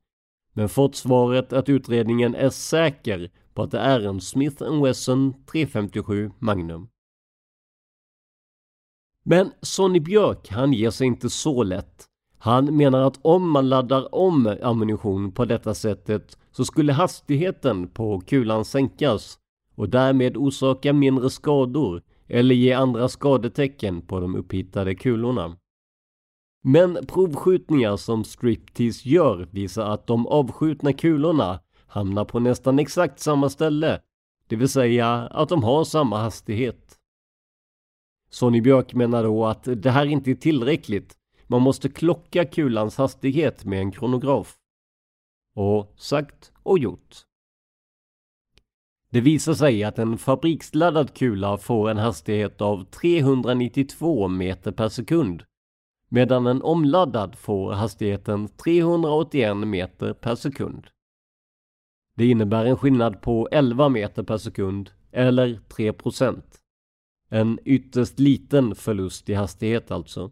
Men 0.54 0.70
fått 0.70 0.96
svaret 0.96 1.54
att 1.54 1.70
utredningen 1.70 2.36
är 2.36 2.50
säker 2.50 3.32
på 3.54 3.64
att 3.64 3.72
det 3.72 3.80
är 3.80 4.08
en 4.08 4.22
Smith 4.22 4.82
Wesson 4.84 5.34
357 5.52 6.32
Magnum. 6.40 6.90
Men 9.30 9.52
Sonny 9.62 10.00
Björk, 10.00 10.50
han 10.50 10.74
ger 10.74 10.90
sig 10.90 11.08
inte 11.08 11.30
så 11.30 11.64
lätt. 11.64 12.06
Han 12.38 12.78
menar 12.78 13.02
att 13.02 13.20
om 13.22 13.52
man 13.52 13.70
laddar 13.70 14.16
om 14.16 14.58
ammunition 14.62 15.32
på 15.32 15.46
detta 15.46 15.74
sättet 15.74 16.38
så 16.52 16.66
skulle 16.66 16.94
hastigheten 16.94 17.88
på 17.88 18.20
kulan 18.20 18.66
sänkas 18.66 19.38
och 19.76 19.90
därmed 19.90 20.38
orsaka 20.38 20.94
mindre 20.94 21.30
skador 21.30 22.02
eller 22.28 22.56
ge 22.56 22.74
andra 22.74 23.10
skadetecken 23.10 24.02
på 24.02 24.20
de 24.20 24.36
upphittade 24.36 24.96
kulorna. 24.96 25.58
Men 26.64 27.06
provskjutningar 27.08 27.98
som 27.98 28.24
Striptease 28.24 29.10
gör 29.10 29.48
visar 29.52 29.86
att 29.90 30.08
de 30.08 30.28
avskjutna 30.28 30.94
kulorna 30.94 31.60
hamnar 31.88 32.26
på 32.26 32.40
nästan 32.40 32.80
exakt 32.80 33.20
samma 33.20 33.50
ställe, 33.50 34.02
det 34.48 34.56
vill 34.56 34.70
säga 34.70 35.10
att 35.12 35.50
de 35.50 35.64
har 35.64 35.84
samma 35.84 36.18
hastighet. 36.18 36.99
Sonny 38.30 38.62
Björk 38.62 38.94
menar 38.94 39.24
då 39.24 39.46
att 39.46 39.64
det 39.76 39.92
här 39.92 40.06
inte 40.06 40.32
är 40.32 40.36
tillräckligt. 40.36 41.16
Man 41.48 41.62
måste 41.62 41.90
klocka 41.90 42.46
kulans 42.46 42.98
hastighet 42.98 43.66
med 43.66 43.80
en 43.80 43.92
kronograf. 43.92 44.56
Och 45.56 45.94
sagt 45.98 46.52
och 46.64 46.80
gjort. 46.80 47.16
Det 49.12 49.22
visar 49.22 49.54
sig 49.54 49.84
att 49.84 50.00
en 50.00 50.18
fabriksladdad 50.18 51.14
kula 51.14 51.58
får 51.58 51.90
en 51.90 51.98
hastighet 51.98 52.62
av 52.62 52.84
392 52.84 54.28
meter 54.28 54.72
per 54.72 54.90
sekund 54.90 55.44
medan 56.10 56.48
en 56.48 56.62
omladdad 56.62 57.36
får 57.36 57.74
hastigheten 57.74 58.48
381 58.48 59.58
meter 59.58 60.14
per 60.14 60.36
sekund. 60.36 60.88
Det 62.14 62.26
innebär 62.26 62.66
en 62.66 62.78
skillnad 62.78 63.22
på 63.22 63.48
11 63.52 63.90
meter 63.90 64.24
per 64.24 64.38
sekund 64.38 64.90
eller 65.12 65.60
3 65.68 65.94
procent. 65.94 66.59
En 67.30 67.60
ytterst 67.66 68.20
liten 68.20 68.76
förlust 68.76 69.30
i 69.30 69.34
hastighet 69.34 69.92
alltså. 69.92 70.32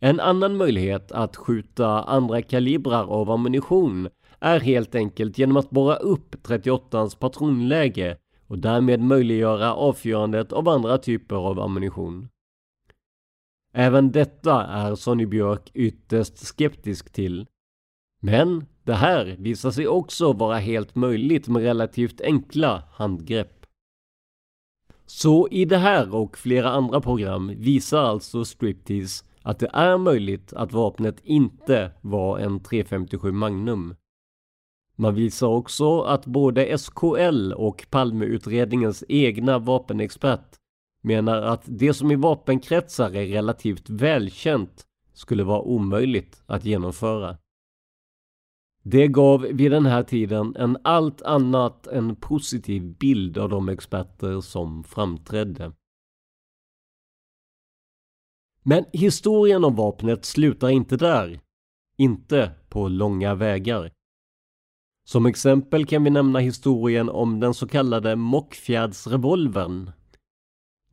En 0.00 0.20
annan 0.20 0.56
möjlighet 0.56 1.12
att 1.12 1.36
skjuta 1.36 2.02
andra 2.02 2.42
kalibrar 2.42 3.04
av 3.04 3.30
ammunition 3.30 4.08
är 4.40 4.60
helt 4.60 4.94
enkelt 4.94 5.38
genom 5.38 5.56
att 5.56 5.70
borra 5.70 5.96
upp 5.96 6.34
38ans 6.34 7.18
patronläge 7.18 8.16
och 8.46 8.58
därmed 8.58 9.00
möjliggöra 9.00 9.74
avfyrandet 9.74 10.52
av 10.52 10.68
andra 10.68 10.98
typer 10.98 11.36
av 11.36 11.60
ammunition. 11.60 12.28
Även 13.72 14.12
detta 14.12 14.66
är 14.66 14.94
Sonny 14.94 15.26
Björk 15.26 15.70
ytterst 15.74 16.38
skeptisk 16.38 17.12
till. 17.12 17.46
Men 18.20 18.66
det 18.82 18.94
här 18.94 19.36
visar 19.38 19.70
sig 19.70 19.88
också 19.88 20.32
vara 20.32 20.56
helt 20.56 20.94
möjligt 20.94 21.48
med 21.48 21.62
relativt 21.62 22.20
enkla 22.20 22.82
handgrepp. 22.92 23.53
Så 25.06 25.48
i 25.50 25.64
det 25.64 25.76
här 25.76 26.14
och 26.14 26.38
flera 26.38 26.70
andra 26.70 27.00
program 27.00 27.52
visar 27.56 28.02
alltså 28.02 28.44
Striptease 28.44 29.24
att 29.42 29.58
det 29.58 29.70
är 29.72 29.98
möjligt 29.98 30.52
att 30.52 30.72
vapnet 30.72 31.20
inte 31.24 31.90
var 32.00 32.38
en 32.38 32.60
357 32.60 33.32
Magnum. 33.32 33.94
Man 34.96 35.14
visar 35.14 35.46
också 35.46 36.00
att 36.00 36.26
både 36.26 36.78
SKL 36.78 37.52
och 37.52 37.86
Palmeutredningens 37.90 39.04
egna 39.08 39.58
vapenexpert 39.58 40.56
menar 41.02 41.42
att 41.42 41.62
det 41.64 41.94
som 41.94 42.10
i 42.10 42.16
vapenkretsar 42.16 43.16
är 43.16 43.26
relativt 43.26 43.90
välkänt 43.90 44.84
skulle 45.12 45.44
vara 45.44 45.60
omöjligt 45.60 46.42
att 46.46 46.64
genomföra. 46.64 47.36
Det 48.86 49.08
gav 49.08 49.40
vid 49.40 49.70
den 49.70 49.86
här 49.86 50.02
tiden 50.02 50.56
en 50.56 50.78
allt 50.84 51.22
annat 51.22 51.86
än 51.86 52.16
positiv 52.16 52.82
bild 52.82 53.38
av 53.38 53.48
de 53.48 53.68
experter 53.68 54.40
som 54.40 54.84
framträdde. 54.84 55.72
Men 58.62 58.84
historien 58.92 59.64
om 59.64 59.74
vapnet 59.74 60.24
slutar 60.24 60.68
inte 60.68 60.96
där. 60.96 61.40
Inte 61.96 62.50
på 62.68 62.88
långa 62.88 63.34
vägar. 63.34 63.90
Som 65.04 65.26
exempel 65.26 65.86
kan 65.86 66.04
vi 66.04 66.10
nämna 66.10 66.38
historien 66.38 67.08
om 67.08 67.40
den 67.40 67.54
så 67.54 67.68
kallade 67.68 68.16
Mockfjärdsrevolvern. 68.16 69.90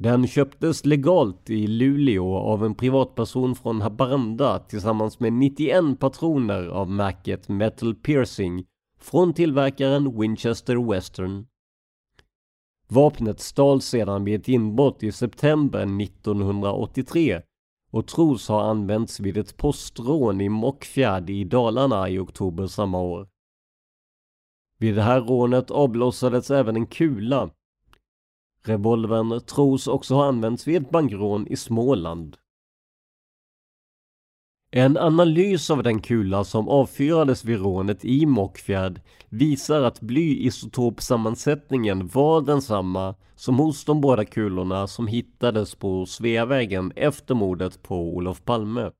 Den 0.03 0.27
köptes 0.27 0.85
legalt 0.85 1.49
i 1.49 1.67
Luleå 1.67 2.35
av 2.37 2.65
en 2.65 2.75
privatperson 2.75 3.55
från 3.55 3.81
Haparanda 3.81 4.59
tillsammans 4.59 5.19
med 5.19 5.33
91 5.33 5.99
patroner 5.99 6.67
av 6.67 6.89
märket 6.89 7.49
Metal 7.49 7.95
Piercing 7.95 8.65
från 8.99 9.33
tillverkaren 9.33 10.19
Winchester 10.19 10.91
Western. 10.91 11.45
Vapnet 12.87 13.39
stals 13.39 13.85
sedan 13.85 14.23
vid 14.23 14.39
ett 14.39 14.47
inbrott 14.47 15.03
i 15.03 15.11
september 15.11 16.01
1983 16.03 17.41
och 17.91 18.07
tros 18.07 18.47
ha 18.47 18.61
använts 18.61 19.19
vid 19.19 19.37
ett 19.37 19.57
postrån 19.57 20.41
i 20.41 20.49
Mockfjärd 20.49 21.29
i 21.29 21.43
Dalarna 21.43 22.09
i 22.09 22.19
oktober 22.19 22.67
samma 22.67 23.01
år. 23.01 23.27
Vid 24.77 24.95
det 24.95 25.01
här 25.01 25.21
rånet 25.21 25.71
avlossades 25.71 26.51
även 26.51 26.75
en 26.75 26.87
kula. 26.87 27.49
Revolvern 28.63 29.41
tros 29.41 29.87
också 29.87 30.15
ha 30.15 30.25
använts 30.25 30.67
vid 30.67 30.81
ett 30.81 30.89
bankrån 30.89 31.47
i 31.47 31.55
Småland. 31.55 32.37
En 34.73 34.97
analys 34.97 35.69
av 35.69 35.83
den 35.83 36.01
kula 36.01 36.43
som 36.43 36.69
avfyrades 36.69 37.45
vid 37.45 37.59
rånet 37.59 38.05
i 38.05 38.25
Mockfjärd 38.25 39.01
visar 39.29 39.81
att 39.81 40.01
blyisotopsammansättningen 40.01 42.07
var 42.07 42.41
densamma 42.41 43.15
som 43.35 43.59
hos 43.59 43.85
de 43.85 44.01
båda 44.01 44.25
kulorna 44.25 44.87
som 44.87 45.07
hittades 45.07 45.75
på 45.75 46.05
Sveavägen 46.05 46.93
efter 46.95 47.35
mordet 47.35 47.83
på 47.83 47.95
Olof 47.95 48.45
Palme. 48.45 48.91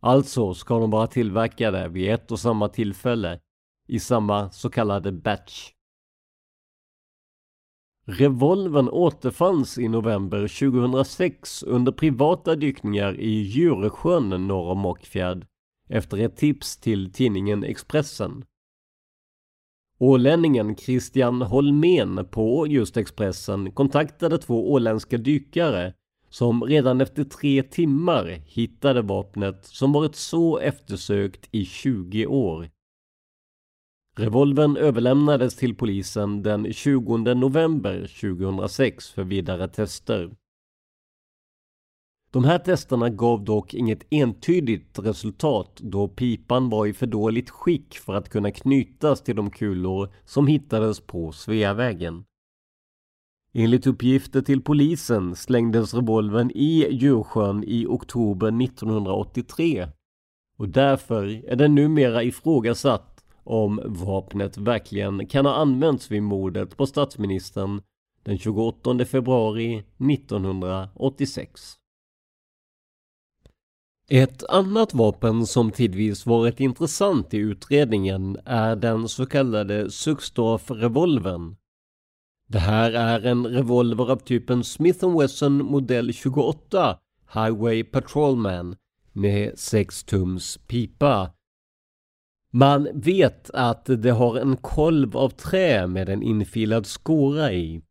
Alltså 0.00 0.54
ska 0.54 0.78
de 0.78 0.90
vara 0.90 1.06
tillverkade 1.06 1.88
vid 1.88 2.10
ett 2.10 2.32
och 2.32 2.40
samma 2.40 2.68
tillfälle 2.68 3.40
i 3.88 4.00
samma 4.00 4.50
så 4.50 4.70
kallade 4.70 5.12
batch. 5.12 5.72
Revolven 8.10 8.88
återfanns 8.88 9.78
i 9.78 9.88
november 9.88 10.48
2006 10.48 11.62
under 11.62 11.92
privata 11.92 12.56
dykningar 12.56 13.20
i 13.20 13.30
Djursjön 13.30 14.28
norr 14.28 14.70
om 14.70 14.78
Mockfjärd 14.78 15.46
efter 15.88 16.18
ett 16.18 16.36
tips 16.36 16.76
till 16.76 17.12
tidningen 17.12 17.64
Expressen. 17.64 18.44
Ålänningen 19.98 20.76
Christian 20.76 21.42
Holmén 21.42 22.26
på 22.30 22.66
just 22.66 22.96
Expressen 22.96 23.72
kontaktade 23.72 24.38
två 24.38 24.72
åländska 24.72 25.18
dykare 25.18 25.94
som 26.30 26.64
redan 26.64 27.00
efter 27.00 27.24
tre 27.24 27.62
timmar 27.62 28.42
hittade 28.46 29.02
vapnet 29.02 29.64
som 29.64 29.92
varit 29.92 30.16
så 30.16 30.58
eftersökt 30.58 31.48
i 31.50 31.64
20 31.64 32.26
år. 32.26 32.70
Revolvern 34.20 34.76
överlämnades 34.76 35.56
till 35.56 35.74
polisen 35.74 36.42
den 36.42 36.72
20 36.72 37.16
november 37.34 38.20
2006 38.20 39.10
för 39.10 39.24
vidare 39.24 39.68
tester. 39.68 40.30
De 42.30 42.44
här 42.44 42.58
testerna 42.58 43.08
gav 43.08 43.44
dock 43.44 43.74
inget 43.74 44.06
entydigt 44.10 44.98
resultat 44.98 45.76
då 45.76 46.08
pipan 46.08 46.70
var 46.70 46.86
i 46.86 46.92
för 46.92 47.06
dåligt 47.06 47.50
skick 47.50 47.98
för 47.98 48.14
att 48.14 48.28
kunna 48.28 48.50
knytas 48.50 49.22
till 49.22 49.36
de 49.36 49.50
kulor 49.50 50.12
som 50.24 50.46
hittades 50.46 51.00
på 51.00 51.32
Sveavägen. 51.32 52.24
Enligt 53.52 53.86
uppgifter 53.86 54.40
till 54.42 54.62
polisen 54.62 55.36
slängdes 55.36 55.94
revolvern 55.94 56.50
i 56.50 56.86
Djursjön 56.90 57.64
i 57.66 57.86
oktober 57.86 58.62
1983 58.64 59.88
och 60.60 60.68
därför 60.68 61.50
är 61.50 61.56
den 61.56 61.74
numera 61.74 62.22
ifrågasatt 62.22 63.09
om 63.44 63.80
vapnet 63.84 64.58
verkligen 64.58 65.26
kan 65.26 65.46
ha 65.46 65.54
använts 65.54 66.10
vid 66.10 66.22
mordet 66.22 66.76
på 66.76 66.86
statsministern 66.86 67.82
den 68.22 68.38
28 68.38 69.04
februari 69.04 69.84
1986. 70.12 71.76
Ett 74.08 74.44
annat 74.48 74.94
vapen 74.94 75.46
som 75.46 75.70
tidvis 75.70 76.26
varit 76.26 76.60
intressant 76.60 77.34
i 77.34 77.36
utredningen 77.36 78.38
är 78.44 78.76
den 78.76 79.08
så 79.08 79.26
kallade 79.26 79.90
Suxdorf-revolvern. 79.90 81.56
Det 82.46 82.58
här 82.58 82.92
är 82.92 83.26
en 83.26 83.46
revolver 83.46 84.10
av 84.10 84.16
typen 84.16 84.64
Smith 84.64 85.18
Wesson 85.18 85.64
modell 85.64 86.12
28 86.12 86.98
Highway 87.34 87.84
Patrolman 87.84 88.76
med 89.12 89.58
6 89.58 90.04
tums 90.04 90.58
pipa. 90.66 91.30
Man 92.50 92.88
vet 92.94 93.50
att 93.50 93.84
det 93.84 94.10
har 94.10 94.36
en 94.36 94.56
kolv 94.56 95.16
av 95.16 95.30
trä 95.30 95.86
med 95.86 96.08
en 96.08 96.22
infilad 96.22 96.86
skåra 96.86 97.52
i. 97.52 97.82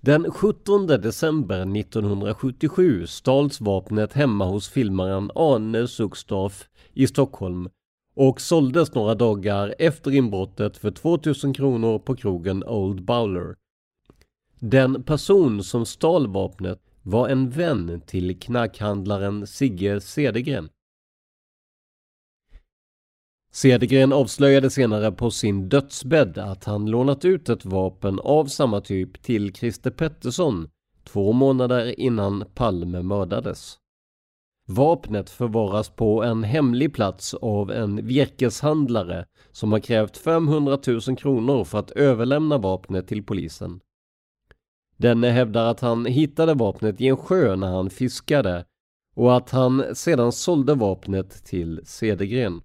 Den 0.00 0.30
17 0.30 0.86
december 0.86 1.78
1977 1.80 3.06
stals 3.06 3.60
vapnet 3.60 4.12
hemma 4.12 4.44
hos 4.44 4.68
filmaren 4.68 5.30
Arne 5.34 5.88
Suckstorff 5.88 6.68
i 6.92 7.06
Stockholm 7.06 7.68
och 8.14 8.40
såldes 8.40 8.94
några 8.94 9.14
dagar 9.14 9.74
efter 9.78 10.10
inbrottet 10.10 10.76
för 10.76 10.90
2000 10.90 11.54
kronor 11.54 11.98
på 11.98 12.16
krogen 12.16 12.64
Old 12.64 13.04
Bowler. 13.04 13.54
Den 14.60 15.02
person 15.02 15.62
som 15.62 15.86
stal 15.86 16.26
vapnet 16.26 16.80
var 17.02 17.28
en 17.28 17.50
vän 17.50 18.00
till 18.06 18.40
knarkhandlaren 18.40 19.46
Sigge 19.46 20.00
Cedergren. 20.00 20.68
Cedergren 23.62 24.12
avslöjade 24.12 24.70
senare 24.70 25.12
på 25.12 25.30
sin 25.30 25.68
dödsbädd 25.68 26.38
att 26.38 26.64
han 26.64 26.86
lånat 26.86 27.24
ut 27.24 27.48
ett 27.48 27.64
vapen 27.64 28.20
av 28.20 28.46
samma 28.46 28.80
typ 28.80 29.22
till 29.22 29.54
Christer 29.54 29.90
Pettersson 29.90 30.68
två 31.04 31.32
månader 31.32 32.00
innan 32.00 32.44
Palme 32.54 33.02
mördades. 33.02 33.78
Vapnet 34.68 35.30
förvaras 35.30 35.88
på 35.88 36.22
en 36.22 36.44
hemlig 36.44 36.94
plats 36.94 37.34
av 37.34 37.70
en 37.70 38.06
virkeshandlare 38.06 39.26
som 39.52 39.72
har 39.72 39.80
krävt 39.80 40.16
500 40.16 40.78
000 40.86 41.16
kronor 41.16 41.64
för 41.64 41.78
att 41.78 41.90
överlämna 41.90 42.58
vapnet 42.58 43.08
till 43.08 43.22
polisen. 43.22 43.80
Denne 44.96 45.30
hävdar 45.30 45.70
att 45.70 45.80
han 45.80 46.06
hittade 46.06 46.54
vapnet 46.54 47.00
i 47.00 47.08
en 47.08 47.16
sjö 47.16 47.56
när 47.56 47.70
han 47.70 47.90
fiskade 47.90 48.64
och 49.16 49.36
att 49.36 49.50
han 49.50 49.84
sedan 49.94 50.32
sålde 50.32 50.74
vapnet 50.74 51.44
till 51.44 51.80
Cedergren. 51.84 52.60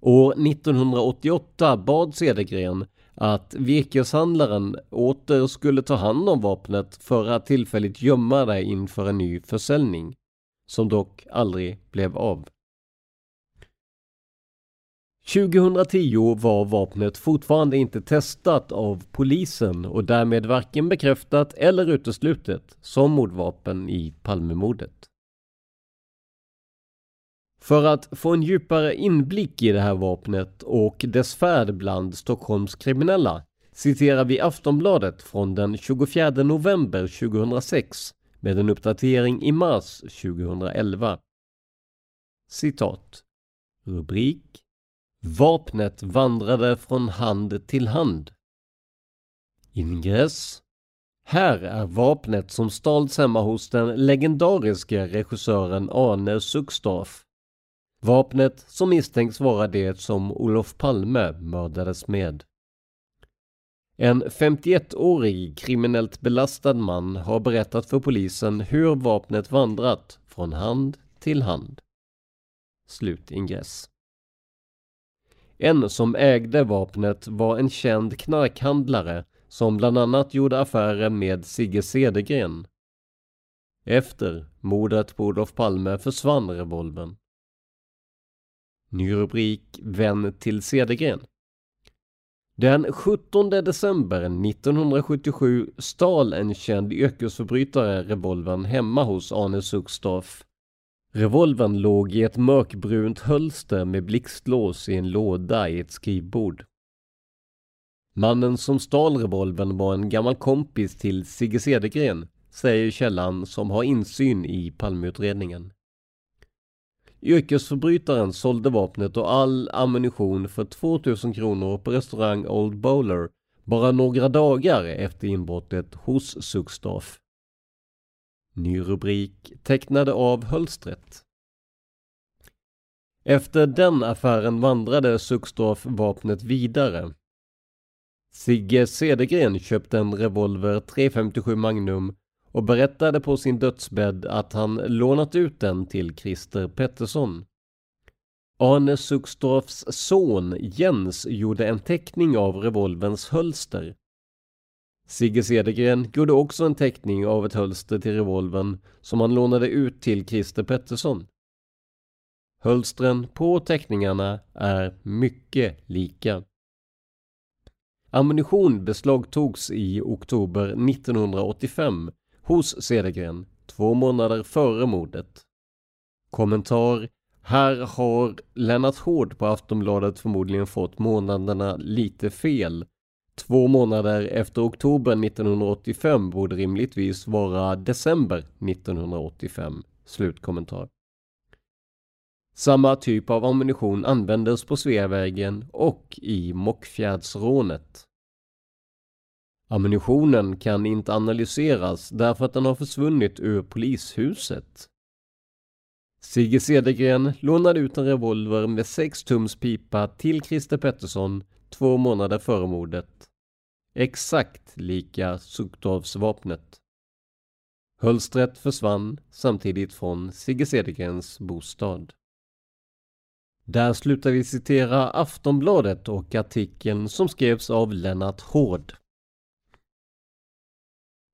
År 0.00 0.32
1988 0.32 1.76
bad 1.76 2.14
Cedergren 2.14 2.86
att 3.14 3.54
virkeshandlaren 3.54 4.76
åter 4.90 5.46
skulle 5.46 5.82
ta 5.82 5.94
hand 5.94 6.28
om 6.28 6.40
vapnet 6.40 6.96
för 6.96 7.26
att 7.26 7.46
tillfälligt 7.46 8.02
gömma 8.02 8.44
det 8.44 8.62
inför 8.62 9.06
en 9.06 9.18
ny 9.18 9.40
försäljning, 9.40 10.14
som 10.66 10.88
dock 10.88 11.26
aldrig 11.30 11.78
blev 11.90 12.16
av. 12.16 12.48
2010 15.32 16.34
var 16.34 16.64
vapnet 16.64 17.18
fortfarande 17.18 17.76
inte 17.76 18.00
testat 18.00 18.72
av 18.72 19.04
polisen 19.12 19.84
och 19.84 20.04
därmed 20.04 20.46
varken 20.46 20.88
bekräftat 20.88 21.54
eller 21.54 21.86
uteslutet 21.86 22.76
som 22.80 23.10
mordvapen 23.10 23.88
i 23.88 24.14
Palmemordet. 24.22 25.07
För 27.60 27.84
att 27.84 28.08
få 28.12 28.34
en 28.34 28.42
djupare 28.42 28.94
inblick 28.94 29.62
i 29.62 29.72
det 29.72 29.80
här 29.80 29.94
vapnet 29.94 30.62
och 30.62 31.04
dess 31.08 31.34
färd 31.34 31.74
bland 31.74 32.14
Stockholms 32.14 32.74
kriminella 32.74 33.42
citerar 33.72 34.24
vi 34.24 34.40
Aftonbladet 34.40 35.22
från 35.22 35.54
den 35.54 35.78
24 35.78 36.30
november 36.30 37.18
2006 37.28 38.14
med 38.40 38.58
en 38.58 38.68
uppdatering 38.68 39.42
i 39.42 39.52
mars 39.52 40.00
2011. 40.00 41.18
Citat. 42.50 43.22
Rubrik 43.84 44.62
Vapnet 45.20 46.02
vandrade 46.02 46.76
från 46.76 47.08
hand 47.08 47.66
till 47.66 47.88
hand. 47.88 48.30
Ingress 49.72 50.62
Här 51.24 51.58
är 51.58 51.86
vapnet 51.86 52.50
som 52.50 52.70
stals 52.70 53.18
hemma 53.18 53.40
hos 53.40 53.70
den 53.70 54.06
legendariske 54.06 55.06
regissören 55.06 55.90
Arne 55.92 56.40
Suckstorff 56.40 57.24
Vapnet 58.00 58.64
som 58.68 58.90
misstänks 58.90 59.40
vara 59.40 59.68
det 59.68 60.00
som 60.00 60.32
Olof 60.32 60.76
Palme 60.76 61.32
mördades 61.32 62.08
med. 62.08 62.44
En 63.96 64.22
51-årig 64.22 65.58
kriminellt 65.58 66.20
belastad 66.20 66.74
man 66.74 67.16
har 67.16 67.40
berättat 67.40 67.86
för 67.86 68.00
polisen 68.00 68.60
hur 68.60 68.96
vapnet 68.96 69.50
vandrat 69.50 70.18
från 70.26 70.52
hand 70.52 70.98
till 71.18 71.42
hand. 71.42 71.80
Slutingress. 72.88 73.90
En 75.58 75.90
som 75.90 76.16
ägde 76.16 76.64
vapnet 76.64 77.28
var 77.28 77.58
en 77.58 77.70
känd 77.70 78.18
knarkhandlare 78.18 79.24
som 79.48 79.76
bland 79.76 79.98
annat 79.98 80.34
gjorde 80.34 80.60
affärer 80.60 81.10
med 81.10 81.44
Sigge 81.44 81.82
Cedergren. 81.82 82.66
Efter 83.84 84.46
mordet 84.60 85.16
på 85.16 85.24
Olof 85.24 85.54
Palme 85.54 85.98
försvann 85.98 86.50
revolvern. 86.50 87.16
Ny 88.90 89.12
rubrik 89.12 89.80
Vän 89.82 90.32
till 90.38 90.62
Cedergren. 90.62 91.20
Den 92.56 92.92
17 92.92 93.50
december 93.50 94.20
1977 94.20 95.70
stal 95.78 96.32
en 96.32 96.54
känd 96.54 96.92
yrkesförbrytare 96.92 98.02
revolvern 98.02 98.64
hemma 98.64 99.04
hos 99.04 99.32
Arne 99.32 99.62
Suxdorf. 99.62 100.44
Revolvern 101.12 101.78
låg 101.78 102.12
i 102.12 102.22
ett 102.22 102.36
mörkbrunt 102.36 103.18
hölster 103.18 103.84
med 103.84 104.04
blixtlås 104.04 104.88
i 104.88 104.94
en 104.94 105.10
låda 105.10 105.68
i 105.68 105.80
ett 105.80 105.90
skrivbord. 105.90 106.64
Mannen 108.14 108.56
som 108.56 108.78
stal 108.78 109.16
revolvern 109.16 109.76
var 109.76 109.94
en 109.94 110.08
gammal 110.08 110.36
kompis 110.36 110.96
till 110.96 111.26
Sigge 111.26 111.60
Cedergren, 111.60 112.28
säger 112.50 112.90
källan 112.90 113.46
som 113.46 113.70
har 113.70 113.82
insyn 113.82 114.44
i 114.44 114.70
Palmeutredningen. 114.70 115.72
Yrkesförbrytaren 117.22 118.32
sålde 118.32 118.70
vapnet 118.70 119.16
och 119.16 119.32
all 119.32 119.70
ammunition 119.72 120.48
för 120.48 120.64
2000 120.64 121.34
kronor 121.34 121.78
på 121.78 121.90
restaurang 121.90 122.46
Old 122.46 122.76
Bowler 122.76 123.28
bara 123.64 123.92
några 123.92 124.28
dagar 124.28 124.84
efter 124.84 125.28
inbrottet 125.28 125.94
hos 125.94 126.42
Suckstaff. 126.44 127.18
Ny 128.54 128.80
rubrik 128.80 129.52
tecknade 129.62 130.12
av 130.12 130.44
hölstret. 130.44 131.22
Efter 133.24 133.66
den 133.66 134.02
affären 134.02 134.60
vandrade 134.60 135.18
Suckstaff 135.18 135.86
vapnet 135.86 136.42
vidare. 136.42 137.14
Sigge 138.32 138.86
Cedergren 138.86 139.58
köpte 139.58 139.98
en 139.98 140.14
revolver 140.14 140.80
357 140.80 141.56
Magnum 141.56 142.16
och 142.58 142.64
berättade 142.64 143.20
på 143.20 143.36
sin 143.36 143.58
dödsbädd 143.58 144.24
att 144.24 144.52
han 144.52 144.74
lånat 144.74 145.34
ut 145.34 145.60
den 145.60 145.86
till 145.86 146.16
Christer 146.16 146.68
Pettersson. 146.68 147.44
Arne 148.58 148.96
Suxdorfs 148.96 149.84
son 149.88 150.56
Jens 150.60 151.26
gjorde 151.26 151.68
en 151.68 151.78
teckning 151.78 152.38
av 152.38 152.56
revolvens 152.56 153.28
hölster. 153.28 153.96
Sigge 155.08 155.42
Cedergren 155.42 156.10
gjorde 156.14 156.32
också 156.32 156.64
en 156.64 156.74
teckning 156.74 157.26
av 157.26 157.46
ett 157.46 157.54
hölster 157.54 157.98
till 157.98 158.12
revolvern 158.12 158.78
som 159.00 159.20
han 159.20 159.34
lånade 159.34 159.68
ut 159.68 160.00
till 160.00 160.26
Christer 160.26 160.62
Pettersson. 160.62 161.26
Hölstren 162.60 163.26
på 163.34 163.60
teckningarna 163.60 164.40
är 164.54 164.94
mycket 165.02 165.88
lika. 165.88 166.44
Ammunition 168.10 168.84
beslagtogs 168.84 169.70
i 169.70 170.00
oktober 170.00 170.90
1985 170.90 172.10
hos 172.48 172.82
Cedergren 172.82 173.46
två 173.66 173.94
månader 173.94 174.42
före 174.42 174.86
mordet. 174.86 175.40
Kommentar 176.30 177.08
här 177.42 177.76
har 177.76 178.36
Lennart 178.54 178.96
Hård 178.96 179.38
på 179.38 179.46
Aftonbladet 179.46 180.18
förmodligen 180.18 180.66
fått 180.66 180.98
månaderna 180.98 181.76
lite 181.76 182.30
fel. 182.30 182.84
Två 183.34 183.68
månader 183.68 184.22
efter 184.22 184.66
oktober 184.66 185.24
1985 185.26 186.30
borde 186.30 186.56
rimligtvis 186.56 187.26
vara 187.26 187.76
december 187.76 188.38
1985. 188.38 189.82
Slutkommentar. 190.04 190.88
Samma 192.54 192.96
typ 192.96 193.30
av 193.30 193.44
ammunition 193.44 194.04
användes 194.04 194.64
på 194.64 194.76
Sveavägen 194.76 195.64
och 195.72 196.18
i 196.22 196.52
Mockfjärdsrånet. 196.52 198.07
Ammunitionen 199.68 200.56
kan 200.56 200.86
inte 200.86 201.14
analyseras 201.14 202.08
därför 202.08 202.44
att 202.44 202.52
den 202.52 202.64
har 202.64 202.74
försvunnit 202.74 203.40
ur 203.40 203.62
polishuset. 203.62 204.88
Sigge 206.20 206.60
Cedergren 206.60 207.32
lånade 207.40 207.80
ut 207.80 207.98
en 207.98 208.04
revolver 208.04 208.66
med 208.66 208.86
6 208.86 209.24
tums 209.24 209.56
pipa 209.56 210.08
till 210.08 210.42
Christer 210.42 210.76
Pettersson 210.76 211.44
två 211.70 211.96
månader 211.96 212.38
före 212.38 212.66
mordet. 212.66 213.28
Exakt 213.94 214.76
lika 214.76 215.38
Suktovsvapnet. 215.38 216.76
Hölstret 218.00 218.58
försvann 218.58 219.20
samtidigt 219.30 219.92
från 219.92 220.32
Sigge 220.32 220.66
Cedergrens 220.66 221.38
bostad. 221.38 222.12
Där 223.64 223.92
slutar 223.92 224.30
vi 224.30 224.44
citera 224.44 225.10
Aftonbladet 225.10 226.08
och 226.08 226.34
artikeln 226.34 227.08
som 227.08 227.28
skrevs 227.28 227.70
av 227.70 227.92
Lennart 227.92 228.40
Hård. 228.40 228.92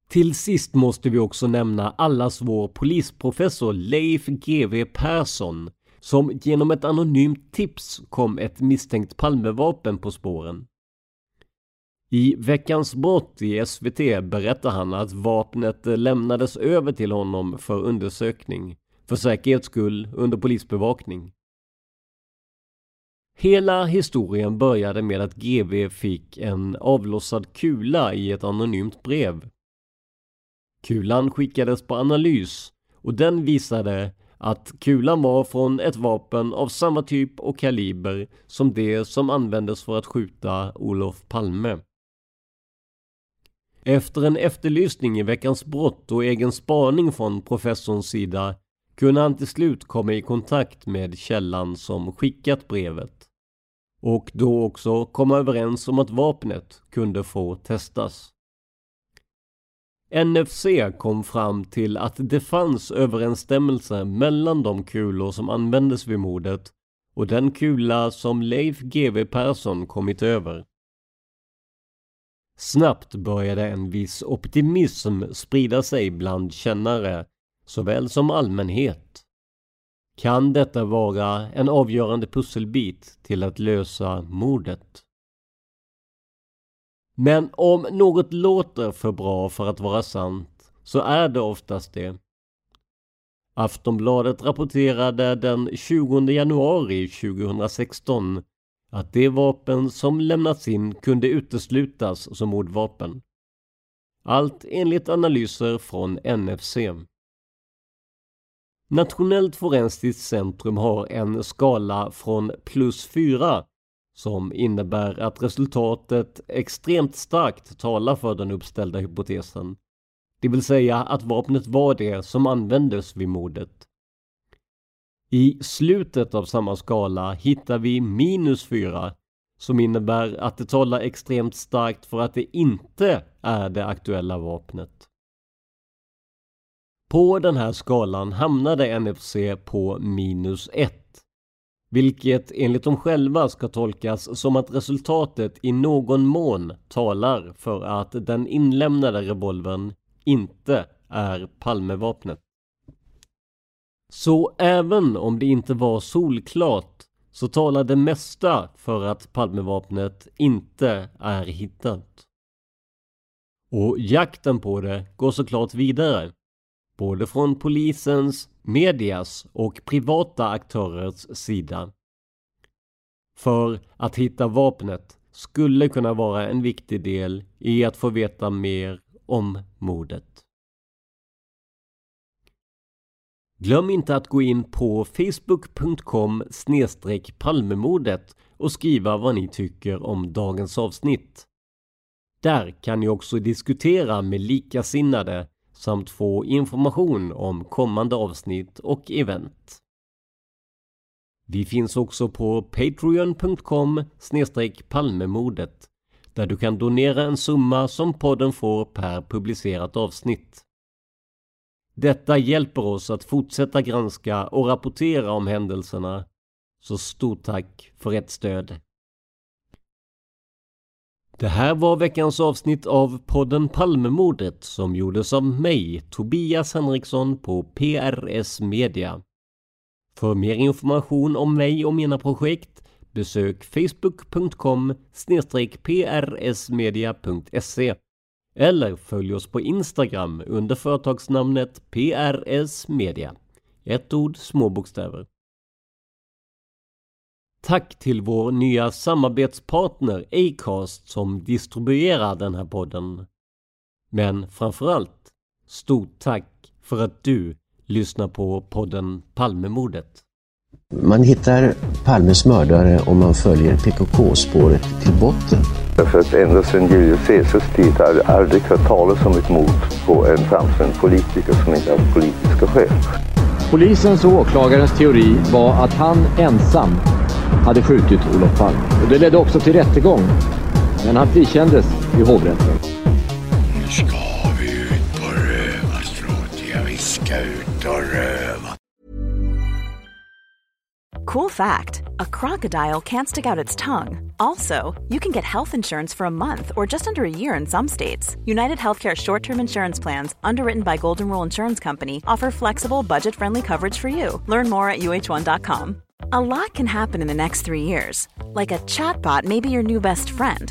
Till 0.09 0.35
sist 0.35 0.75
måste 0.75 1.11
vi 1.11 1.19
också 1.19 1.47
nämna 1.47 1.91
allas 1.91 2.43
vår 2.43 2.69
polisprofessor 2.69 3.73
Leif 3.73 4.27
GW 4.27 4.85
Persson 4.85 5.71
som 6.01 6.41
genom 6.43 6.71
ett 6.71 6.85
anonymt 6.85 7.53
tips 7.53 8.03
kom 8.09 8.39
ett 8.39 8.61
misstänkt 8.61 9.17
Palmevapen 9.17 9.99
på 9.99 10.11
spåren. 10.11 10.67
I 12.11 12.35
Veckans 12.39 12.95
brott 12.95 13.43
i 13.43 13.67
SVT 13.67 13.99
berättar 14.23 14.71
han 14.71 14.95
att 14.95 15.13
vapnet 15.13 15.87
lämnades 15.87 16.57
över 16.57 16.93
till 16.93 17.13
honom 17.13 17.59
för 17.59 17.83
undersökning, 17.83 18.77
för 19.07 19.17
säkerhets 19.17 19.67
skull 19.67 20.09
under 20.13 20.39
polisbevakning. 20.39 21.33
Hela 23.39 23.85
historien 23.85 24.59
började 24.59 25.03
med 25.03 25.21
att 25.21 25.35
GV 25.35 25.89
fick 25.89 26.39
en 26.39 26.77
avlossad 26.77 27.53
kula 27.53 28.15
i 28.15 28.33
ett 28.33 28.45
anonymt 28.45 29.03
brev. 29.03 29.51
Kulan 30.85 31.31
skickades 31.31 31.83
på 31.83 31.97
analys 31.97 32.73
och 33.03 33.15
den 33.15 33.45
visade 33.45 34.13
att 34.39 34.73
kulan 34.79 35.23
var 35.23 35.45
från 35.45 35.81
ett 35.81 35.97
vapen 35.97 36.55
av 36.55 36.69
samma 36.69 37.03
typ 37.03 37.41
och 37.41 37.59
kaliber 37.59 38.29
som 38.47 38.75
det 38.75 39.05
som 39.05 39.31
användes 39.31 39.83
för 39.83 39.99
att 39.99 40.07
skjuta 40.07 40.73
Olof 40.75 41.29
Palme. 41.29 41.79
Efter 43.85 44.25
en 44.25 44.37
efterlysning 44.37 45.19
i 45.19 45.23
Veckans 45.23 45.65
brott 45.65 46.13
och 46.13 46.25
egen 46.25 46.53
spaning 46.53 47.13
från 47.13 47.43
professorns 47.43 48.09
sida 48.09 48.55
kunde 48.95 49.21
han 49.21 49.37
till 49.37 49.47
slut 49.47 49.85
komma 49.85 50.13
i 50.13 50.23
kontakt 50.23 50.87
med 50.87 51.19
källan 51.19 51.77
som 51.77 52.13
skickat 52.13 52.69
brevet. 52.69 53.25
Och 54.01 54.31
då 54.35 54.65
också 54.65 55.05
komma 55.05 55.39
överens 55.39 55.89
om 55.89 55.99
att 55.99 56.11
vapnet 56.11 56.83
kunde 56.91 57.25
få 57.25 57.55
testas. 57.57 58.34
NFC 60.11 60.67
kom 60.99 61.25
fram 61.25 61.65
till 61.65 61.97
att 61.97 62.15
det 62.19 62.41
fanns 62.41 62.91
överensstämmelse 62.91 64.05
mellan 64.05 64.63
de 64.63 64.85
kulor 64.85 65.33
som 65.33 65.51
användes 65.51 66.07
vid 66.07 66.19
mordet 66.19 66.73
och 67.15 67.27
den 67.27 67.51
kula 67.51 68.11
som 68.11 68.43
Leif 68.43 68.81
GW 68.81 69.25
Persson 69.25 69.87
kommit 69.87 70.23
över. 70.23 70.65
Snabbt 72.57 73.15
började 73.15 73.69
en 73.69 73.91
viss 73.91 74.23
optimism 74.23 75.23
sprida 75.33 75.83
sig 75.83 76.11
bland 76.11 76.53
kännare 76.53 77.27
såväl 77.67 78.09
som 78.11 78.31
allmänhet. 78.31 79.23
Kan 80.17 80.53
detta 80.53 80.85
vara 80.85 81.53
en 81.53 81.69
avgörande 81.69 82.27
pusselbit 82.27 83.19
till 83.23 83.43
att 83.43 83.59
lösa 83.59 84.23
mordet? 84.23 85.04
Men 87.15 87.51
om 87.53 87.87
något 87.93 88.33
låter 88.33 88.93
för 88.93 89.13
bra 89.13 89.49
för 89.49 89.67
att 89.67 89.81
vara 89.81 90.03
sant 90.03 90.73
så 90.83 91.01
är 91.01 91.29
det 91.29 91.41
oftast 91.41 91.93
det. 91.93 92.19
Aftonbladet 93.57 94.43
rapporterade 94.43 95.35
den 95.35 95.77
20 95.77 96.21
januari 96.21 97.09
2016 97.09 98.43
att 98.91 99.13
det 99.13 99.29
vapen 99.29 99.91
som 99.91 100.21
lämnats 100.21 100.69
in 100.69 100.95
kunde 100.95 101.29
uteslutas 101.29 102.39
som 102.39 102.49
mordvapen. 102.49 103.23
Allt 104.25 104.65
enligt 104.69 105.09
analyser 105.09 105.79
från 105.79 106.13
NFC. 106.15 106.77
Nationellt 108.89 109.57
forensiskt 109.57 110.23
centrum 110.23 110.77
har 110.77 111.07
en 111.07 111.45
skala 111.45 112.11
från 112.11 112.53
plus 112.65 113.07
4 113.07 113.65
som 114.15 114.53
innebär 114.53 115.21
att 115.21 115.43
resultatet 115.43 116.41
extremt 116.49 117.17
starkt 117.17 117.79
talar 117.79 118.17
för 118.17 118.35
den 118.35 118.51
uppställda 118.51 118.99
hypotesen. 118.99 119.77
Det 120.41 120.49
vill 120.49 120.63
säga 120.63 120.97
att 120.97 121.23
vapnet 121.23 121.67
var 121.67 121.95
det 121.95 122.23
som 122.23 122.47
användes 122.47 123.17
vid 123.17 123.29
mordet. 123.29 123.89
I 125.31 125.59
slutet 125.63 126.35
av 126.35 126.45
samma 126.45 126.77
skala 126.77 127.33
hittar 127.33 127.79
vi 127.79 128.01
minus 128.01 128.65
4 128.65 129.15
som 129.59 129.81
innebär 129.81 130.37
att 130.41 130.57
det 130.57 130.65
talar 130.65 131.01
extremt 131.01 131.55
starkt 131.55 132.07
för 132.07 132.21
att 132.21 132.35
det 132.35 132.57
inte 132.57 133.25
är 133.41 133.71
det 133.71 133.87
aktuella 133.87 134.39
vapnet. 134.39 135.09
På 137.11 137.39
den 137.39 137.57
här 137.57 137.73
skalan 137.73 138.33
hamnade 138.33 138.99
NFC 138.99 139.37
på 139.65 139.99
minus 139.99 140.71
1 140.73 141.04
vilket 141.95 142.53
enligt 142.55 142.83
dem 142.83 142.97
själva 142.97 143.49
ska 143.49 143.69
tolkas 143.69 144.39
som 144.41 144.57
att 144.57 144.75
resultatet 144.75 145.59
i 145.63 145.73
någon 145.73 146.27
mån 146.27 146.73
talar 146.89 147.55
för 147.59 147.83
att 147.83 148.27
den 148.27 148.47
inlämnade 148.47 149.23
revolvern 149.23 149.95
inte 150.25 150.87
är 151.09 151.47
Palmevapnet. 151.59 152.41
Så 154.13 154.55
även 154.59 155.17
om 155.17 155.39
det 155.39 155.47
inte 155.47 155.75
var 155.75 156.01
solklart 156.01 157.03
så 157.31 157.49
talar 157.49 157.85
det 157.85 157.97
mesta 157.97 158.69
för 158.77 159.05
att 159.05 159.33
Palmevapnet 159.33 160.29
inte 160.37 161.09
är 161.19 161.45
hittat. 161.45 162.23
Och 163.71 163.99
jakten 163.99 164.61
på 164.61 164.81
det 164.81 165.07
går 165.17 165.31
såklart 165.31 165.75
vidare. 165.75 166.33
Både 166.97 167.27
från 167.27 167.59
polisens, 167.59 168.49
medias 168.63 169.47
och 169.53 169.81
privata 169.85 170.49
aktörers 170.49 171.37
sida. 171.37 171.93
För 173.39 173.81
att 173.97 174.17
hitta 174.17 174.49
vapnet 174.49 175.19
skulle 175.33 175.89
kunna 175.89 176.15
vara 176.15 176.49
en 176.49 176.63
viktig 176.63 177.03
del 177.03 177.45
i 177.59 177.85
att 177.85 177.97
få 177.97 178.11
veta 178.11 178.51
mer 178.51 179.01
om 179.27 179.63
mordet. 179.79 180.45
Glöm 183.59 183.91
inte 183.91 184.17
att 184.17 184.29
gå 184.29 184.43
in 184.43 184.71
på 184.71 185.05
facebook.com 185.05 186.45
palmemordet 187.39 188.37
och 188.57 188.73
skriva 188.73 189.17
vad 189.17 189.35
ni 189.35 189.49
tycker 189.49 190.03
om 190.03 190.33
dagens 190.33 190.79
avsnitt. 190.79 191.47
Där 192.41 192.71
kan 192.71 193.01
ni 193.01 193.09
också 193.09 193.39
diskutera 193.39 194.23
med 194.23 194.41
likasinnade 194.41 195.49
samt 195.75 196.11
få 196.11 196.45
information 196.45 197.33
om 197.33 197.65
kommande 197.65 198.17
avsnitt 198.17 198.79
och 198.79 199.11
event. 199.11 199.79
Vi 201.47 201.65
finns 201.65 201.97
också 201.97 202.29
på 202.29 202.63
patreon.com 202.63 204.05
palmemordet 204.89 205.89
där 206.33 206.47
du 206.47 206.57
kan 206.57 206.79
donera 206.79 207.23
en 207.23 207.37
summa 207.37 207.89
som 207.89 208.15
podden 208.15 208.53
får 208.53 208.85
per 208.85 209.23
publicerat 209.23 209.97
avsnitt. 209.97 210.61
Detta 211.95 212.39
hjälper 212.39 212.85
oss 212.85 213.11
att 213.11 213.25
fortsätta 213.25 213.83
granska 213.83 214.47
och 214.47 214.67
rapportera 214.67 215.33
om 215.33 215.47
händelserna. 215.47 216.25
Så 216.81 216.99
stort 216.99 217.43
tack 217.43 217.93
för 217.97 218.13
ert 218.13 218.31
stöd! 218.31 218.81
Det 221.39 221.49
här 221.49 221.75
var 221.75 221.97
veckans 221.97 222.41
avsnitt 222.41 222.87
av 222.87 223.19
podden 223.27 223.69
Palmemordet 223.69 224.65
som 224.65 224.97
gjordes 224.97 225.33
av 225.33 225.45
mig, 225.45 226.03
Tobias 226.11 226.75
Henriksson 226.75 227.39
på 227.39 227.63
PRS 227.63 228.61
Media. 228.61 229.23
För 230.17 230.35
mer 230.35 230.55
information 230.55 231.37
om 231.37 231.55
mig 231.55 231.85
och 231.85 231.95
mina 231.95 232.19
projekt 232.19 232.83
besök 233.13 233.65
facebook.com 233.65 234.95
prsmedia.se 236.37 237.95
eller 238.57 238.97
följ 238.97 239.35
oss 239.35 239.47
på 239.47 239.61
Instagram 239.61 240.43
under 240.47 240.75
företagsnamnet 240.75 241.91
PRS 241.91 242.89
Media. 242.89 243.35
Ett 243.85 244.13
ord, 244.13 244.37
små 244.37 244.69
bokstäver. 244.69 245.27
Tack 247.67 247.99
till 247.99 248.21
vår 248.21 248.53
nya 248.53 248.91
samarbetspartner 248.91 250.25
Acast 250.33 251.09
som 251.09 251.45
distribuerar 251.45 252.35
den 252.37 252.55
här 252.55 252.65
podden. 252.65 253.27
Men 254.11 254.49
framförallt, 254.49 255.11
stort 255.69 256.19
tack 256.19 256.45
för 256.83 257.05
att 257.05 257.25
du 257.25 257.57
lyssnar 257.87 258.29
på 258.29 258.61
podden 258.61 259.23
Palmemordet. 259.35 260.07
Man 261.03 261.23
hittar 261.23 261.75
Palmes 262.05 262.47
mördare 262.47 263.01
om 263.07 263.19
man 263.19 263.35
följer 263.35 263.77
PKK-spåret 263.77 265.03
till 265.03 265.21
botten. 265.21 265.63
Därför 265.97 266.19
att 266.19 266.35
ända 266.35 266.63
sedan 266.63 266.89
Julius 266.89 267.27
Caesars 267.27 267.77
tid 267.77 267.93
har 267.93 268.37
aldrig 268.37 268.63
hört 268.63 268.87
talas 268.89 269.27
om 269.27 269.33
ett 269.33 269.51
mord 269.51 270.07
på 270.07 270.27
en 270.27 270.39
framstående 270.39 270.97
politiker 271.01 271.53
som 271.65 271.75
inte 271.75 271.91
haft 271.91 272.15
politiska 272.15 272.67
skäl. 272.67 272.91
Polisens 273.75 274.25
och 274.25 274.33
åklagarens 274.33 274.99
teori 274.99 275.37
var 275.53 275.85
att 275.85 275.95
han 275.95 276.27
ensam 276.39 276.91
hade 277.65 277.83
skjutit 277.83 278.21
Olof 278.37 278.59
Palme. 278.59 278.79
Och 279.03 279.09
det 279.09 279.19
ledde 279.19 279.37
också 279.37 279.61
till 279.61 279.73
rättegång. 279.73 280.21
Men 281.07 281.17
han 281.17 281.27
frikändes 281.27 281.87
i 282.19 282.23
hovrätten. 282.23 282.79
Nu 283.75 283.89
ska 283.89 284.17
vi 284.61 284.71
ut 284.71 285.21
på 285.21 285.27
rövarstråt. 285.27 286.63
Ja, 286.73 286.79
vi 286.87 286.97
ska 286.97 287.41
ut 287.41 287.85
och 287.85 288.03
röva. 288.13 288.77
Cool 291.27 291.51
fact 291.51 292.03
a 292.19 292.25
crocodile 292.33 293.01
can't 293.01 293.27
stick 293.27 293.47
out 293.47 293.65
its 293.65 293.77
tongue. 293.77 294.34
Also, 294.45 294.95
you 295.09 295.21
can 295.21 295.33
get 295.33 295.43
health 295.43 295.73
insurance 295.73 296.13
for 296.13 296.27
a 296.27 296.31
month 296.45 296.71
or 296.77 296.87
just 296.87 297.09
under 297.09 297.25
a 297.25 297.39
year 297.43 297.55
in 297.55 297.67
some 297.67 297.89
states. 297.89 298.37
United 298.45 298.77
Healthcare 298.77 299.17
short 299.17 299.43
term 299.43 299.59
insurance 299.59 299.99
plans, 299.99 300.35
underwritten 300.45 300.83
by 300.83 300.99
Golden 300.99 301.31
Rule 301.31 301.43
Insurance 301.43 301.81
Company, 301.81 302.23
offer 302.27 302.51
flexible, 302.51 303.03
budget 303.03 303.35
friendly 303.35 303.63
coverage 303.63 303.97
for 303.97 304.11
you. 304.11 304.43
Learn 304.47 304.69
more 304.69 304.91
at 304.91 305.01
uh1.com. 305.01 306.03
A 306.33 306.41
lot 306.41 306.75
can 306.75 306.87
happen 306.87 307.23
in 307.23 307.27
the 307.27 307.43
next 307.45 307.63
three 307.63 307.85
years. 307.85 308.29
Like 308.53 308.71
a 308.71 308.79
chatbot 308.81 309.45
may 309.45 309.61
be 309.61 309.71
your 309.71 309.83
new 309.83 310.01
best 310.01 310.29
friend. 310.29 310.71